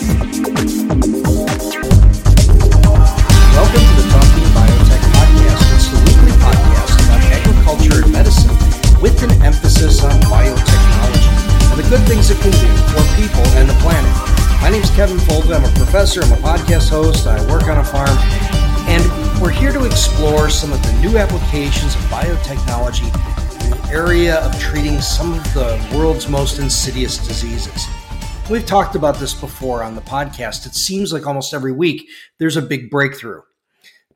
Welcome 0.00 0.16
to 0.16 0.32
the 4.00 4.08
Talking 4.08 4.48
Biotech 4.56 5.04
Podcast. 5.12 5.60
It's 5.76 5.88
the 5.92 6.00
weekly 6.08 6.32
podcast 6.40 6.96
about 7.04 7.20
agriculture 7.28 8.00
and 8.02 8.10
medicine 8.10 8.56
with 9.02 9.22
an 9.22 9.30
emphasis 9.42 10.02
on 10.02 10.18
biotechnology 10.22 11.20
and 11.68 11.78
the 11.78 11.86
good 11.90 12.00
things 12.08 12.30
it 12.30 12.40
can 12.40 12.50
do 12.50 12.72
for 12.88 13.04
people 13.20 13.44
and 13.60 13.68
the 13.68 13.74
planet. 13.82 14.10
My 14.62 14.70
name 14.70 14.80
is 14.82 14.88
Kevin 14.92 15.18
Folta. 15.18 15.56
I'm 15.56 15.64
a 15.66 15.72
professor, 15.76 16.22
I'm 16.22 16.32
a 16.32 16.36
podcast 16.36 16.88
host, 16.88 17.26
I 17.26 17.38
work 17.52 17.68
on 17.68 17.76
a 17.76 17.84
farm, 17.84 18.16
and 18.88 19.04
we're 19.38 19.50
here 19.50 19.72
to 19.72 19.84
explore 19.84 20.48
some 20.48 20.72
of 20.72 20.82
the 20.82 20.92
new 21.02 21.18
applications 21.18 21.94
of 21.94 22.00
biotechnology 22.08 23.04
in 23.64 23.70
the 23.72 23.88
area 23.92 24.40
of 24.40 24.58
treating 24.58 24.98
some 25.02 25.34
of 25.34 25.44
the 25.52 25.78
world's 25.94 26.26
most 26.26 26.58
insidious 26.58 27.18
diseases. 27.18 27.86
We've 28.50 28.66
talked 28.66 28.96
about 28.96 29.14
this 29.14 29.32
before 29.32 29.84
on 29.84 29.94
the 29.94 30.00
podcast. 30.00 30.66
It 30.66 30.74
seems 30.74 31.12
like 31.12 31.24
almost 31.24 31.54
every 31.54 31.70
week 31.70 32.08
there's 32.38 32.56
a 32.56 32.62
big 32.62 32.90
breakthrough. 32.90 33.42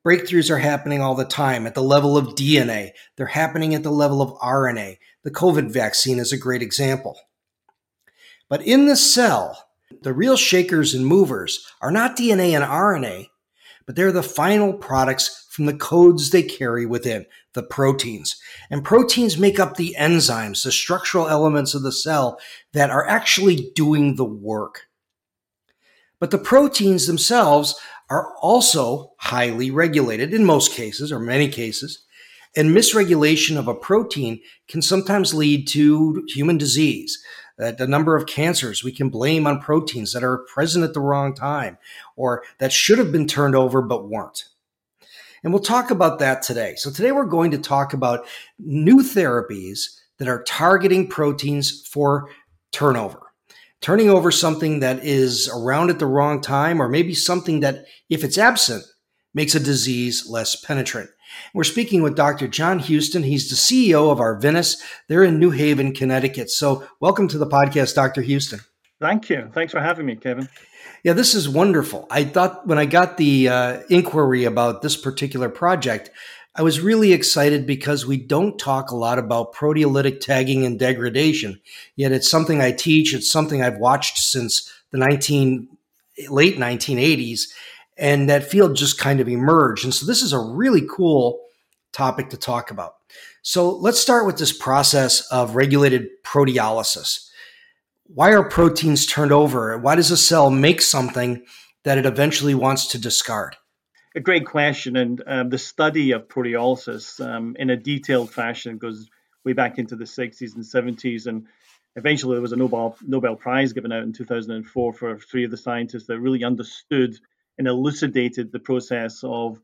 Breakthroughs 0.04 0.50
are 0.50 0.58
happening 0.58 1.00
all 1.00 1.14
the 1.14 1.24
time 1.24 1.68
at 1.68 1.77
the 1.77 1.84
level 1.84 2.16
of 2.16 2.34
DNA, 2.34 2.90
they're 3.16 3.27
happening 3.27 3.77
at 3.77 3.84
the 3.84 3.92
level 3.92 4.20
of 4.20 4.36
RNA. 4.40 4.98
The 5.22 5.30
COVID 5.30 5.70
vaccine 5.70 6.18
is 6.18 6.32
a 6.32 6.36
great 6.36 6.62
example. 6.62 7.16
But 8.48 8.62
in 8.62 8.86
the 8.86 8.96
cell, 8.96 9.68
the 10.02 10.12
real 10.12 10.36
shakers 10.36 10.94
and 10.94 11.06
movers 11.06 11.64
are 11.80 11.92
not 11.92 12.16
DNA 12.16 12.56
and 12.56 12.64
RNA, 12.64 13.28
but 13.86 13.94
they're 13.94 14.10
the 14.10 14.24
final 14.24 14.72
products 14.72 15.46
from 15.48 15.66
the 15.66 15.77
codes 15.77 16.30
they 16.30 16.42
carry 16.42 16.86
within, 16.86 17.24
the 17.55 17.62
proteins. 17.62 18.36
And 18.70 18.84
proteins 18.84 19.38
make 19.38 19.58
up 19.58 19.77
the 19.77 19.97
enzymes, 19.98 20.64
the 20.64 20.72
structural 20.72 21.28
elements 21.28 21.74
of 21.74 21.83
the 21.83 21.92
cell 21.92 22.38
that 22.72 22.91
are 22.91 23.08
actually 23.08 23.70
doing 23.74 24.16
the 24.16 24.24
work. 24.24 24.88
But 26.20 26.30
the 26.30 26.38
proteins 26.38 27.06
themselves 27.06 27.74
are 28.11 28.34
also 28.41 29.12
highly 29.19 29.70
regulated 29.70 30.34
in 30.34 30.44
most 30.44 30.72
cases, 30.72 31.11
or 31.11 31.19
many 31.19 31.48
cases. 31.48 32.05
And 32.56 32.70
misregulation 32.70 33.56
of 33.56 33.66
a 33.66 33.74
protein 33.74 34.41
can 34.68 34.80
sometimes 34.80 35.34
lead 35.34 35.66
to 35.68 36.24
human 36.28 36.56
disease 36.56 37.22
that 37.58 37.78
the 37.78 37.86
number 37.86 38.16
of 38.16 38.27
cancers 38.27 38.83
we 38.83 38.92
can 38.92 39.11
blame 39.11 39.46
on 39.46 39.61
proteins 39.61 40.12
that 40.12 40.24
are 40.24 40.44
present 40.52 40.84
at 40.84 40.94
the 40.94 41.00
wrong 41.00 41.34
time 41.34 41.78
or 42.16 42.42
that 42.58 42.72
should 42.72 42.98
have 42.98 43.12
been 43.12 43.27
turned 43.27 43.55
over 43.55 43.83
but 43.83 44.08
weren't. 44.08 44.44
And 45.45 45.53
we'll 45.53 45.62
talk 45.62 45.91
about 45.91 46.19
that 46.20 46.42
today. 46.42 46.75
So, 46.77 46.91
today 46.91 47.12
we're 47.12 47.27
going 47.27 47.50
to 47.50 47.59
talk 47.59 47.92
about 47.92 48.27
new 48.59 49.03
therapies 49.03 50.01
that 50.19 50.27
are 50.27 50.42
targeting 50.42 51.07
proteins 51.07 51.86
for 51.86 52.30
turnover. 52.73 53.20
Turning 53.83 54.08
over 54.08 54.30
something 54.30 54.80
that 54.80 55.05
is 55.05 55.51
around 55.55 55.91
at 55.91 55.98
the 55.98 56.07
wrong 56.07 56.41
time, 56.41 56.80
or 56.80 56.89
maybe 56.89 57.14
something 57.14 57.61
that, 57.61 57.85
if 58.08 58.24
it's 58.24 58.39
absent, 58.39 58.85
makes 59.35 59.55
a 59.55 59.61
disease 59.61 60.27
less 60.29 60.57
penetrant. 60.57 61.11
We're 61.52 61.64
speaking 61.64 62.02
with 62.02 62.17
Dr. 62.17 62.48
John 62.48 62.79
Houston. 62.79 63.23
He's 63.23 63.51
the 63.51 63.57
CEO 63.57 64.11
of 64.11 64.18
Arvinas. 64.18 64.80
They're 65.08 65.24
in 65.24 65.39
New 65.39 65.51
Haven, 65.51 65.92
Connecticut. 65.92 66.48
So, 66.48 66.89
welcome 67.01 67.29
to 67.29 67.36
the 67.36 67.47
podcast, 67.47 67.95
Dr. 67.95 68.23
Houston. 68.23 68.61
Thank 68.98 69.29
you. 69.29 69.51
Thanks 69.52 69.73
for 69.73 69.80
having 69.80 70.07
me, 70.07 70.17
Kevin. 70.17 70.48
Yeah, 71.05 71.13
this 71.13 71.35
is 71.35 71.47
wonderful. 71.47 72.07
I 72.11 72.25
thought 72.25 72.67
when 72.67 72.79
I 72.79 72.87
got 72.87 73.19
the 73.19 73.48
uh, 73.51 73.83
inquiry 73.91 74.45
about 74.45 74.81
this 74.81 74.97
particular 74.97 75.51
project, 75.51 76.11
I 76.57 76.63
was 76.63 76.81
really 76.81 77.13
excited 77.13 77.67
because 77.67 78.07
we 78.07 78.17
don't 78.17 78.59
talk 78.59 78.91
a 78.91 78.97
lot 78.97 79.19
about 79.19 79.53
proteolytic 79.53 80.20
tagging 80.20 80.65
and 80.65 80.79
degradation. 80.79 81.61
Yet 81.95 82.13
it's 82.13 82.31
something 82.31 82.63
I 82.63 82.73
teach. 82.73 83.13
It's 83.13 83.31
something 83.31 83.63
I've 83.63 83.77
watched 83.77 84.17
since 84.17 84.73
the 84.92 84.98
19 84.98 85.69
late 86.31 86.57
1980s 86.57 87.48
and 87.98 88.31
that 88.31 88.51
field 88.51 88.75
just 88.75 88.98
kind 88.98 89.21
of 89.21 89.29
emerged. 89.29 89.85
And 89.85 89.92
so 89.92 90.07
this 90.07 90.23
is 90.23 90.33
a 90.33 90.39
really 90.39 90.86
cool 90.91 91.41
topic 91.92 92.31
to 92.31 92.39
talk 92.39 92.71
about. 92.71 92.97
So 93.42 93.71
let's 93.71 94.01
start 94.01 94.25
with 94.25 94.39
this 94.39 94.57
process 94.57 95.21
of 95.31 95.55
regulated 95.55 96.09
proteolysis. 96.25 97.29
Why 98.07 98.33
are 98.33 98.45
proteins 98.45 99.07
turned 99.07 99.33
over? 99.33 99.77
Why 99.79 99.95
does 99.95 100.11
a 100.11 100.17
cell 100.17 100.51
make 100.51 100.83
something 100.83 101.45
that 101.85 101.98
it 101.98 102.07
eventually 102.07 102.55
wants 102.55 102.89
to 102.89 102.98
discard? 102.98 103.57
A 104.15 104.20
great 104.20 104.47
question. 104.47 104.97
And 104.97 105.23
um, 105.27 105.48
the 105.48 105.59
study 105.59 106.13
of 106.13 106.29
proteolysis 106.29 107.25
um, 107.25 107.57
in 107.59 107.70
a 107.70 107.77
detailed 107.77 108.31
fashion 108.31 108.79
goes 108.79 109.09
way 109.45 109.55
back 109.55 109.79
into 109.79 109.97
the 109.97 110.05
60s 110.05 110.55
and 110.55 110.65
70s. 110.65 111.27
And 111.27 111.47
eventually 111.97 112.35
there 112.35 112.42
was 112.42 112.53
a 112.53 112.57
Nobel, 112.57 112.97
Nobel 113.03 113.37
Prize 113.37 113.73
given 113.73 113.91
out 113.91 114.03
in 114.03 114.13
2004 114.13 114.92
for 114.92 115.19
three 115.19 115.45
of 115.45 115.51
the 115.51 115.57
scientists 115.57 116.07
that 116.07 116.21
really 116.21 116.45
understood 116.45 117.19
and 117.59 117.67
elucidated 117.67 118.53
the 118.53 118.59
process 118.59 119.25
of 119.25 119.61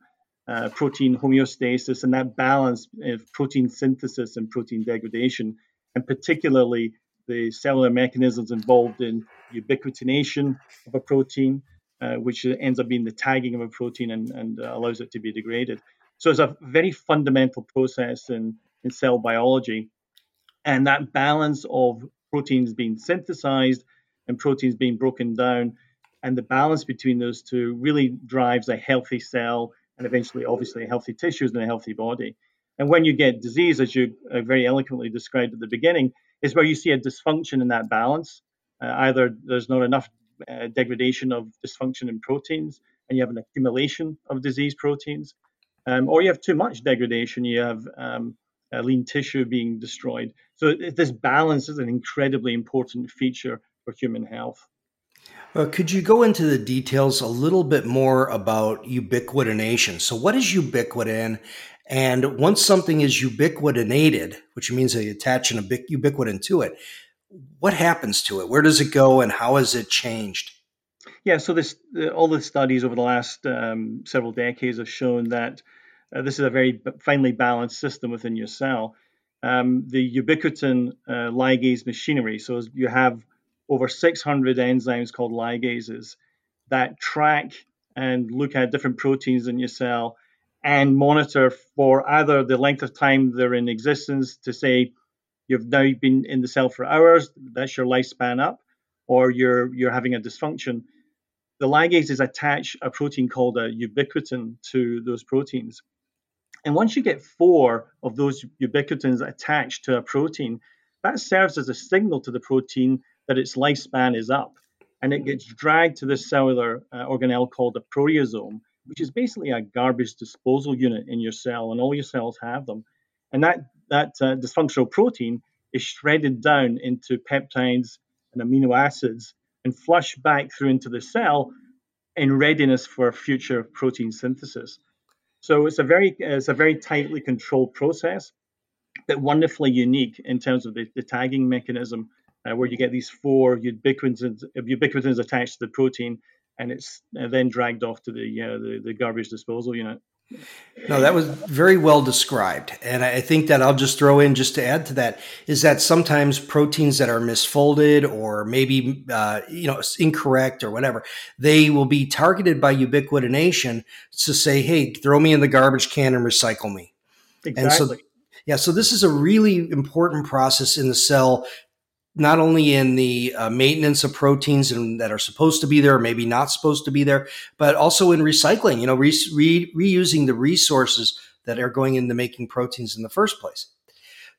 uh, 0.49 0.69
protein 0.71 1.17
homeostasis 1.17 2.05
and 2.05 2.15
that 2.15 2.37
balance 2.37 2.89
of 3.05 3.33
protein 3.33 3.69
synthesis 3.69 4.37
and 4.37 4.51
protein 4.51 4.83
degradation, 4.83 5.59
and 5.95 6.07
particularly 6.07 6.95
the 7.31 7.51
cellular 7.51 7.91
mechanisms 7.91 8.51
involved 8.51 9.01
in 9.01 9.15
ubiquitination 9.55 10.47
of 10.87 10.95
a 10.95 11.01
protein, 11.01 11.63
uh, 12.01 12.17
which 12.17 12.45
ends 12.45 12.79
up 12.81 12.89
being 12.89 13.05
the 13.05 13.19
tagging 13.27 13.55
of 13.55 13.61
a 13.61 13.69
protein 13.69 14.11
and, 14.11 14.31
and 14.31 14.61
uh, 14.61 14.77
allows 14.77 15.01
it 15.01 15.11
to 15.13 15.21
be 15.21 15.33
degraded. 15.33 15.81
So 16.19 16.31
it's 16.31 16.45
a 16.47 16.57
very 16.61 16.93
fundamental 16.93 17.63
process 17.63 18.29
in, 18.29 18.57
in 18.85 18.91
cell 18.91 19.19
biology. 19.19 19.89
And 20.65 20.87
that 20.87 21.13
balance 21.13 21.65
of 21.71 22.03
proteins 22.31 22.75
being 22.75 22.97
synthesized 22.99 23.85
and 24.29 24.39
proteins 24.39 24.75
being 24.75 24.97
broken 24.97 25.35
down 25.35 25.77
and 26.23 26.37
the 26.37 26.43
balance 26.43 26.85
between 26.85 27.19
those 27.19 27.43
two 27.43 27.75
really 27.81 28.09
drives 28.27 28.69
a 28.69 28.77
healthy 28.77 29.21
cell 29.21 29.73
and 29.97 30.07
eventually, 30.07 30.45
obviously, 30.45 30.87
healthy 30.87 31.15
tissues 31.15 31.53
and 31.53 31.63
a 31.63 31.67
healthy 31.67 31.93
body. 31.93 32.37
And 32.79 32.89
when 32.89 33.05
you 33.05 33.13
get 33.13 33.43
disease, 33.43 33.81
as 33.81 33.95
you 33.95 34.15
uh, 34.31 34.41
very 34.43 34.67
eloquently 34.67 35.11
described 35.11 35.53
at 35.53 35.61
the 35.61 35.67
beginning, 35.67 36.13
is 36.43 36.55
where 36.55 36.65
you 36.65 36.75
see 36.75 36.91
a 36.91 36.99
dysfunction 36.99 37.61
in 37.63 37.69
that 37.69 37.89
balance. 37.89 38.43
Uh, 38.83 38.93
either 38.99 39.35
there's 39.45 39.69
not 39.69 39.83
enough 39.83 40.09
uh, 40.49 40.69
degradation 40.69 41.33
of 41.33 41.49
dysfunction 41.65 42.09
in 42.09 42.21
proteins, 42.21 42.81
and 43.09 43.17
you 43.17 43.23
have 43.23 43.31
an 43.31 43.39
accumulation 43.39 44.17
of 44.29 44.43
disease 44.43 44.75
proteins, 44.75 45.35
um, 45.87 46.09
or 46.09 46.23
you 46.23 46.29
have 46.29 46.41
too 46.41 46.55
much 46.55 46.83
degradation. 46.83 47.45
You 47.45 47.61
have 47.61 47.87
um, 47.97 48.37
lean 48.73 49.05
tissue 49.05 49.45
being 49.45 49.79
destroyed. 49.79 50.33
So 50.57 50.75
this 50.75 51.11
balance 51.11 51.69
is 51.69 51.79
an 51.79 51.89
incredibly 51.89 52.55
important 52.55 53.11
feature 53.11 53.61
for 53.85 53.95
human 53.99 54.25
health. 54.25 54.67
Uh, 55.55 55.67
could 55.67 55.91
you 55.91 56.01
go 56.01 56.23
into 56.23 56.45
the 56.45 56.59
details 56.59 57.21
a 57.21 57.27
little 57.27 57.65
bit 57.65 57.85
more 57.85 58.29
about 58.29 58.85
ubiquitination? 58.85 60.01
So, 60.01 60.15
what 60.15 60.37
is 60.37 60.45
ubiquitin? 60.45 61.41
And 61.91 62.39
once 62.39 62.65
something 62.65 63.01
is 63.01 63.21
ubiquitinated, 63.21 64.37
which 64.55 64.71
means 64.71 64.93
they 64.93 65.09
attach 65.09 65.51
an 65.51 65.59
ubiquitin 65.59 66.41
to 66.43 66.63
it, 66.63 66.79
what 67.59 67.75
happens 67.75 68.23
to 68.25 68.41
it? 68.41 68.49
Where 68.49 68.63
does 68.63 68.81
it 68.81 68.93
go, 68.93 69.21
and 69.21 69.31
how 69.33 69.57
has 69.57 69.75
it 69.75 69.89
changed? 69.89 70.53
Yeah, 71.25 71.39
so 71.39 71.53
this 71.53 71.75
all 72.15 72.29
the 72.29 72.41
studies 72.41 72.85
over 72.85 72.95
the 72.95 73.03
last 73.03 73.45
um, 73.45 74.05
several 74.07 74.31
decades 74.31 74.79
have 74.79 74.89
shown 74.89 75.31
that 75.31 75.63
uh, 76.15 76.23
this 76.23 76.35
is 76.35 76.45
a 76.45 76.51
very 76.51 76.81
finely 77.01 77.33
balanced 77.33 77.81
system 77.81 78.13
within 78.13 78.37
your 78.37 78.47
cell. 78.47 78.95
Um, 79.43 79.85
the 79.89 80.17
ubiquitin 80.17 80.93
uh, 81.09 81.31
ligase 81.33 81.87
machinery. 81.87 82.39
So 82.39 82.63
you 82.73 82.87
have 82.87 83.21
over 83.69 83.89
600 83.89 84.59
enzymes 84.59 85.13
called 85.13 85.33
ligases 85.33 86.17
that 86.69 87.01
track 87.01 87.53
and 87.97 88.31
look 88.31 88.55
at 88.55 88.71
different 88.71 88.99
proteins 88.99 89.49
in 89.49 89.59
your 89.59 89.69
cell 89.69 90.17
and 90.63 90.97
monitor 90.97 91.51
for 91.77 92.09
either 92.09 92.45
the 92.45 92.57
length 92.59 92.83
of 92.83 92.95
time 92.95 93.35
they're 93.35 93.55
in 93.55 93.69
existence 93.69 94.37
to 94.39 94.53
say 94.53 94.93
you've 95.49 95.67
now 95.67 95.87
been 96.01 96.25
in 96.27 96.41
the 96.43 96.49
cell 96.49 96.69
for 96.69 96.85
hours, 96.85 97.31
that's 97.53 97.77
your 97.77 97.87
lifespan 97.87 98.41
up, 98.41 98.61
or 99.07 99.31
you're 99.31 99.73
you're 99.75 99.91
having 99.93 100.15
a 100.15 100.21
dysfunction. 100.21 100.85
The 101.61 101.69
ligases 101.69 102.21
attach 102.25 102.77
a 102.83 102.91
protein 102.91 103.29
called 103.29 103.59
a 103.59 103.71
ubiquitin 103.71 104.57
to 104.73 105.03
those 105.03 105.25
proteins. 105.25 105.83
And 106.65 106.75
once 106.75 106.97
you 106.97 107.03
get 107.03 107.23
four 107.23 107.93
of 108.03 108.17
those 108.17 108.45
ubiquitins 108.63 109.27
attached 109.27 109.85
to 109.87 109.97
a 109.97 110.03
protein, 110.03 110.61
that 111.03 111.19
serves 111.21 111.59
as 111.59 111.69
a 111.69 111.75
signal 111.75 112.21
to 112.23 112.31
the 112.31 112.41
protein 112.41 113.03
that 113.29 113.39
its 113.39 113.57
lifespan 113.57 114.17
is 114.17 114.31
up. 114.31 114.55
and 115.03 115.13
it 115.13 115.25
gets 115.25 115.45
dragged 115.45 115.97
to 115.99 116.07
this 116.07 116.29
cellular 116.29 116.83
uh, 116.93 117.07
organelle 117.07 117.51
called 117.51 117.77
a 117.77 117.81
proteasome, 117.81 118.61
which 118.91 119.01
is 119.01 119.13
basically 119.13 119.51
a 119.51 119.61
garbage 119.61 120.17
disposal 120.17 120.75
unit 120.75 121.05
in 121.07 121.21
your 121.21 121.31
cell, 121.31 121.71
and 121.71 121.81
all 121.81 121.95
your 121.95 122.03
cells 122.03 122.37
have 122.43 122.67
them. 122.67 122.85
And 123.33 123.45
that 123.45 123.59
that 123.89 124.15
uh, 124.21 124.35
dysfunctional 124.35 124.91
protein 124.91 125.43
is 125.73 125.83
shredded 125.83 126.43
down 126.43 126.79
into 126.83 127.17
peptides 127.19 127.99
and 128.33 128.43
amino 128.43 128.77
acids 128.77 129.35
and 129.65 129.77
flushed 129.77 130.21
back 130.21 130.51
through 130.53 130.71
into 130.71 130.89
the 130.89 131.01
cell 131.01 131.53
in 132.17 132.37
readiness 132.37 132.85
for 132.85 133.13
future 133.13 133.63
protein 133.63 134.11
synthesis. 134.11 134.81
So 135.39 135.67
it's 135.67 135.79
a 135.79 135.85
very 135.85 136.17
it's 136.19 136.49
a 136.49 136.55
very 136.55 136.75
tightly 136.75 137.21
controlled 137.21 137.75
process, 137.75 138.33
but 139.07 139.21
wonderfully 139.21 139.71
unique 139.71 140.21
in 140.25 140.41
terms 140.41 140.67
of 140.67 140.75
the, 140.75 140.87
the 140.97 141.03
tagging 141.05 141.49
mechanism, 141.49 142.11
uh, 142.45 142.57
where 142.57 142.69
you 142.69 142.77
get 142.77 142.91
these 142.91 143.09
four 143.09 143.57
ubiquitins, 143.57 144.43
ubiquitins 144.57 145.21
attached 145.21 145.61
to 145.61 145.67
the 145.67 145.69
protein, 145.69 146.19
and 146.61 146.71
it's 146.71 147.03
uh, 147.19 147.29
then 147.29 147.49
dragged 147.49 147.83
off 147.83 148.03
to 148.03 148.13
the, 148.13 148.41
uh, 148.43 148.59
the 148.59 148.81
the 148.85 148.95
garbage 148.95 149.29
disposal 149.29 149.75
unit. 149.75 149.99
No, 150.89 151.01
that 151.01 151.13
was 151.13 151.27
very 151.27 151.77
well 151.77 152.03
described. 152.03 152.79
And 152.83 153.05
I 153.05 153.21
think 153.21 153.49
that 153.49 153.63
I'll 153.63 153.75
just 153.75 153.99
throw 153.99 154.21
in, 154.21 154.37
just 154.37 154.55
to 154.55 154.65
add 154.65 154.87
to 154.87 154.95
that, 154.95 155.19
is 155.49 155.63
that 155.63 155.81
sometimes 155.81 156.39
proteins 156.39 156.99
that 156.99 157.09
are 157.09 157.19
misfolded 157.21 158.09
or 158.09 158.45
maybe, 158.45 159.05
uh, 159.11 159.41
you 159.51 159.67
know, 159.67 159.83
incorrect 159.99 160.63
or 160.63 160.71
whatever, 160.71 161.03
they 161.37 161.69
will 161.69 161.85
be 161.85 162.07
targeted 162.07 162.61
by 162.61 162.73
ubiquitination 162.75 163.83
to 164.19 164.33
say, 164.33 164.63
hey, 164.63 164.93
throw 164.93 165.19
me 165.19 165.33
in 165.33 165.41
the 165.41 165.49
garbage 165.49 165.91
can 165.91 166.15
and 166.15 166.25
recycle 166.25 166.73
me. 166.73 166.95
Exactly. 167.45 167.63
And 167.63 167.73
so, 167.73 167.97
yeah, 168.47 168.57
so 168.57 168.71
this 168.71 168.93
is 168.93 169.03
a 169.03 169.11
really 169.11 169.69
important 169.71 170.29
process 170.29 170.77
in 170.77 170.89
the 170.89 170.95
cell 170.95 171.45
not 172.15 172.39
only 172.39 172.75
in 172.75 172.97
the 172.97 173.35
uh, 173.37 173.51
maintenance 173.51 174.05
of 174.05 174.13
proteins 174.13 174.73
and 174.73 175.01
that 175.01 175.13
are 175.13 175.19
supposed 175.19 175.61
to 175.61 175.67
be 175.67 175.81
there, 175.81 175.95
or 175.95 175.99
maybe 175.99 176.27
not 176.27 176.51
supposed 176.51 176.85
to 176.85 176.91
be 176.91 177.05
there, 177.05 177.29
but 177.57 177.75
also 177.75 178.13
in 178.13 178.21
recycling. 178.21 178.81
You 178.81 178.87
know, 178.87 178.95
re- 178.95 179.15
re- 179.35 179.73
reusing 179.75 180.27
the 180.27 180.35
resources 180.35 181.19
that 181.45 181.59
are 181.59 181.71
going 181.71 181.95
into 181.95 182.15
making 182.15 182.49
proteins 182.49 182.97
in 182.97 183.03
the 183.03 183.09
first 183.09 183.41
place. 183.41 183.67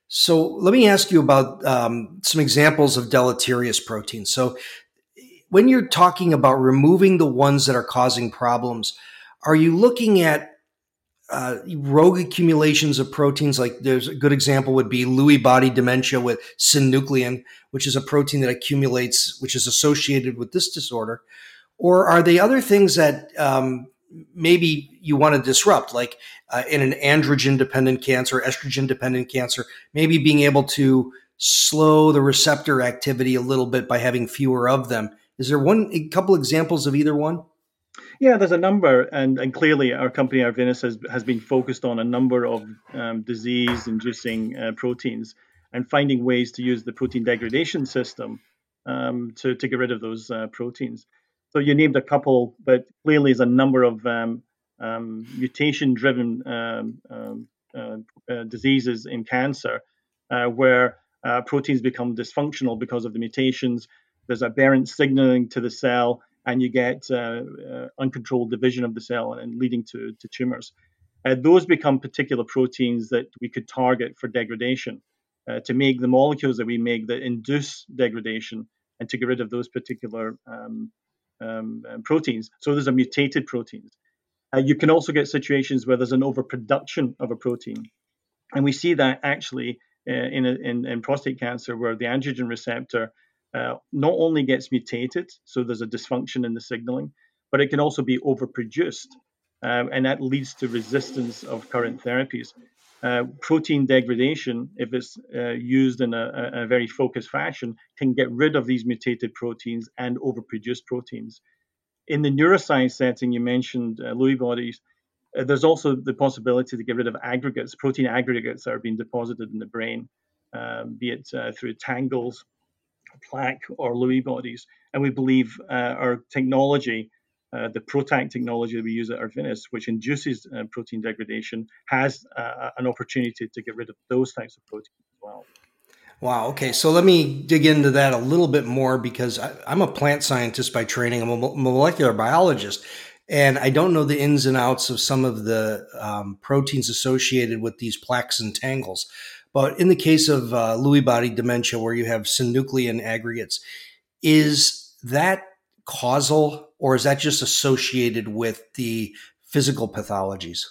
So 0.08 0.46
let 0.46 0.74
me 0.74 0.88
ask 0.88 1.10
you 1.10 1.22
about 1.22 1.66
um, 1.66 2.20
some 2.22 2.42
examples 2.42 2.98
of 2.98 3.10
deleterious 3.10 3.80
proteins. 3.80 4.30
So 4.30 4.58
when 5.50 5.68
you're 5.68 5.88
talking 5.88 6.34
about 6.34 6.56
removing 6.56 7.18
the 7.18 7.26
ones 7.26 7.66
that 7.66 7.76
are 7.76 7.84
causing 7.84 8.30
problems, 8.30 8.94
are 9.44 9.56
you 9.56 9.76
looking 9.76 10.22
at 10.22 10.58
uh, 11.32 11.58
rogue 11.78 12.20
accumulations 12.20 13.00
of 13.00 13.12
proteins. 13.12 13.58
Like 13.58 13.80
there's 13.80 14.08
a 14.08 14.16
good 14.16 14.34
example 14.34 14.74
would 14.74 14.90
be 14.90 15.06
Lewy 15.06 15.42
body 15.42 15.70
dementia 15.70 16.20
with 16.20 16.40
synuclein, 16.60 17.44
which 17.72 17.88
is 17.88 17.96
a 17.96 18.02
protein 18.02 18.42
that 18.42 18.50
accumulates, 18.50 19.40
which 19.42 19.56
is 19.56 19.66
associated 19.66 20.38
with 20.38 20.52
this 20.52 20.70
disorder. 20.70 21.22
Or 21.78 22.08
are 22.08 22.22
they 22.22 22.38
other 22.38 22.62
things 22.62 22.96
that 22.96 23.30
um, 23.40 23.88
maybe 24.36 25.00
you 25.02 25.16
want 25.16 25.36
to 25.36 25.42
disrupt, 25.42 25.94
like 25.94 26.18
uh, 26.50 26.64
in 26.70 26.82
an 26.82 26.94
androgen 27.00 27.58
dependent 27.58 28.04
cancer, 28.04 28.44
estrogen 28.46 28.88
dependent 28.88 29.30
cancer, 29.30 29.66
maybe 29.94 30.18
being 30.18 30.42
able 30.42 30.64
to 30.64 31.12
slow 31.38 32.12
the 32.12 32.22
receptor 32.22 32.82
activity 32.82 33.36
a 33.36 33.42
little 33.42 33.66
bit 33.66 33.88
by 33.88 33.98
having 33.98 34.28
fewer 34.28 34.70
of 34.70 34.90
them? 34.90 35.10
Is 35.40 35.50
there 35.50 35.58
one, 35.58 35.90
a 35.92 36.08
couple 36.10 36.36
examples 36.36 36.86
of 36.86 36.96
either 36.96 37.16
one? 37.16 37.44
Yeah, 38.22 38.38
there's 38.38 38.52
a 38.52 38.58
number, 38.60 39.02
and, 39.02 39.40
and 39.40 39.52
clearly 39.52 39.94
our 39.94 40.12
company 40.12 40.42
Arvinas 40.44 40.84
has, 40.84 41.00
has 41.12 41.24
been 41.24 41.40
focused 41.40 41.84
on 41.84 41.98
a 41.98 42.04
number 42.04 42.46
of 42.46 42.64
um, 42.94 43.24
disease-inducing 43.24 44.56
uh, 44.56 44.72
proteins 44.78 45.34
and 45.74 45.90
finding 45.90 46.24
ways 46.24 46.52
to 46.52 46.62
use 46.62 46.84
the 46.84 46.94
protein 46.94 47.24
degradation 47.24 47.88
system 47.88 48.40
um, 48.86 49.34
to, 49.38 49.56
to 49.56 49.68
get 49.68 49.80
rid 49.80 49.92
of 49.92 50.02
those 50.02 50.30
uh, 50.30 50.46
proteins. 50.52 51.08
So 51.50 51.58
you 51.58 51.74
named 51.74 51.96
a 51.96 52.02
couple, 52.04 52.54
but 52.64 52.86
clearly 53.04 53.32
there's 53.32 53.40
a 53.40 53.48
number 53.48 53.82
of 53.82 54.06
um, 54.06 54.44
um 54.80 55.26
mutation-driven 55.36 56.44
um, 56.46 57.02
um, 57.10 57.48
uh, 57.76 57.98
uh, 58.32 58.44
diseases 58.44 59.08
in 59.08 59.24
cancer 59.24 59.82
uh, 60.30 60.46
where 60.46 60.98
uh, 61.24 61.42
proteins 61.42 61.82
become 61.82 62.16
dysfunctional 62.16 62.78
because 62.78 63.06
of 63.06 63.14
the 63.14 63.20
mutations. 63.20 63.88
There's 64.28 64.44
aberrant 64.44 64.90
signaling 64.90 65.50
to 65.50 65.60
the 65.60 65.72
cell 65.72 66.22
and 66.46 66.62
you 66.62 66.70
get 66.70 67.06
uh, 67.12 67.42
uh, 67.72 67.88
uncontrolled 68.00 68.52
division 68.52 68.84
of 68.84 68.94
the 68.94 69.02
cell 69.02 69.34
and 69.34 69.60
leading 69.60 69.84
to, 69.84 70.14
to 70.20 70.28
tumors. 70.28 70.74
Uh, 71.24 71.36
those 71.36 71.66
become 71.66 72.00
particular 72.00 72.44
proteins 72.44 73.10
that 73.10 73.28
we 73.40 73.50
could 73.50 73.68
target 73.68 74.18
for 74.18 74.28
degradation 74.28 75.02
uh, 75.50 75.60
to 75.66 75.74
make 75.74 76.00
the 76.00 76.08
molecules 76.08 76.58
that 76.58 76.66
we 76.66 76.78
make 76.78 77.08
that 77.08 77.22
induce 77.22 77.86
degradation 77.96 78.68
and 79.00 79.10
to 79.10 79.18
get 79.18 79.28
rid 79.28 79.42
of 79.42 79.50
those 79.50 79.68
particular 79.68 80.38
um, 80.48 80.92
um, 81.42 81.84
um 81.90 82.04
proteins. 82.04 82.50
So 82.60 82.74
those 82.74 82.88
are 82.88 82.92
mutated 82.92 83.46
proteins. 83.46 83.92
Uh, 84.54 84.60
you 84.60 84.76
can 84.76 84.90
also 84.90 85.12
get 85.12 85.28
situations 85.28 85.88
where 85.88 85.98
there's 85.98 86.12
an 86.12 86.24
overproduction 86.24 87.16
of 87.20 87.32
a 87.32 87.36
protein. 87.36 87.84
And 88.54 88.64
we 88.64 88.72
see 88.72 88.96
that 88.96 89.22
actually 89.24 89.80
uh, 90.10 90.14
in, 90.14 90.46
in, 90.46 90.86
in 90.86 91.02
prostate 91.02 91.40
cancer, 91.40 91.78
where 91.78 91.96
the 91.96 92.06
androgen 92.06 92.50
receptor 92.50 93.14
uh, 93.54 93.76
not 93.92 94.14
only 94.14 94.44
gets 94.44 94.72
mutated, 94.72 95.30
so 95.44 95.64
there's 95.64 95.82
a 95.82 95.88
dysfunction 95.88 96.46
in 96.46 96.54
the 96.54 96.62
signaling, 96.62 97.12
but 97.52 97.62
it 97.62 97.70
can 97.70 97.80
also 97.80 98.02
be 98.02 98.18
overproduced, 98.20 99.08
um, 99.62 99.90
and 99.92 100.06
that 100.06 100.22
leads 100.22 100.54
to 100.56 100.68
resistance 100.68 101.44
of 101.44 101.70
current 101.70 102.02
therapies. 102.02 102.54
Uh, 103.04 103.24
protein 103.42 103.86
degradation, 103.86 104.70
if 104.78 104.94
it's 104.94 105.18
uh, 105.36 105.50
used 105.50 106.02
in 106.02 106.14
a, 106.14 106.52
a, 106.54 106.68
very 106.68 106.86
focused 106.86 107.30
fashion, 107.30 107.76
can 107.98 108.14
get 108.14 108.32
rid 108.32 108.56
of 108.56 108.68
these 108.68 108.86
mutated 108.86 109.34
proteins 109.34 109.90
and 109.98 110.20
overproduced 110.20 110.86
proteins. 110.86 111.42
In 112.08 112.22
the 112.22 112.30
neuroscience 112.30 112.92
setting, 112.92 113.32
you 113.32 113.40
mentioned 113.40 114.00
uh, 114.00 114.14
Lewy 114.14 114.38
bodies. 114.38 114.82
Uh, 115.38 115.44
there's 115.44 115.64
also 115.64 115.96
the 115.96 116.14
possibility 116.14 116.78
to 116.78 116.84
get 116.84 116.96
rid 116.96 117.08
of 117.08 117.16
aggregates, 117.24 117.74
protein 117.74 118.06
aggregates 118.06 118.66
that 118.66 118.74
are 118.76 118.80
being 118.80 118.98
deposited 118.98 119.52
in 119.52 119.58
the 119.58 119.66
brain, 119.66 120.08
um, 120.54 120.96
be 121.00 121.10
it 121.10 121.28
uh, 121.34 121.52
through 121.58 121.74
tangles 121.74 122.46
plaque 123.30 123.62
or 123.78 123.96
Lewy 123.96 124.24
bodies. 124.24 124.68
And 124.94 125.02
we 125.02 125.10
believe 125.10 125.58
uh, 125.70 125.74
our 125.74 126.24
technology, 126.32 127.10
uh, 127.54 127.70
the 127.70 127.80
PROTAC 127.80 128.30
technology 128.30 128.76
that 128.76 128.84
we 128.84 128.92
use 128.92 129.10
at 129.10 129.20
Arvinas, 129.20 129.62
which 129.72 129.88
induces 129.88 130.48
uh, 130.56 130.64
protein 130.72 131.02
degradation, 131.02 131.68
has 131.88 132.26
uh, 132.36 132.70
an 132.78 132.88
opportunity 132.88 133.50
to 133.54 133.62
get 133.62 133.76
rid 133.76 133.90
of 133.90 133.96
those 134.10 134.34
types 134.34 134.58
of 134.58 134.66
proteins 134.66 135.06
as 135.14 135.20
well. 135.22 135.46
Wow. 136.22 136.50
Okay. 136.50 136.72
So 136.72 136.92
let 136.92 137.04
me 137.04 137.42
dig 137.42 137.66
into 137.66 137.92
that 137.92 138.14
a 138.14 138.18
little 138.18 138.48
bit 138.48 138.66
more 138.66 139.00
because 139.00 139.40
I, 139.40 139.56
am 139.66 139.82
a 139.82 139.88
plant 139.88 140.24
scientist 140.24 140.72
by 140.72 140.86
training. 140.86 141.22
I'm 141.24 141.30
a 141.30 141.36
molecular 141.36 142.14
biologist, 142.14 142.86
and 143.28 143.58
I 143.58 143.72
don't 143.72 143.92
know 143.92 144.04
the 144.04 144.20
ins 144.20 144.46
and 144.46 144.56
outs 144.56 144.92
of 144.92 145.00
some 145.00 145.26
of 145.26 145.46
the 145.46 145.88
um, 146.00 146.38
proteins 146.40 146.90
associated 146.90 147.60
with 147.60 147.80
these 147.80 147.98
plaques 147.98 148.40
and 148.40 148.54
tangles. 148.54 149.08
But 149.54 149.80
in 149.80 149.90
the 149.90 149.96
case 149.96 150.30
of 150.30 150.54
uh, 150.54 150.78
Lewy 150.78 151.04
body 151.04 151.30
dementia, 151.30 151.80
where 151.80 151.94
you 151.94 152.06
have 152.06 152.24
synuclein 152.24 153.02
aggregates, 153.04 153.60
is 154.22 154.96
that 155.04 155.44
causal 155.86 156.70
or 156.80 156.96
is 156.96 157.04
that 157.04 157.20
just 157.20 157.42
associated 157.42 158.28
with 158.28 158.64
the 158.76 159.14
physical 159.44 159.90
pathologies? 159.90 160.66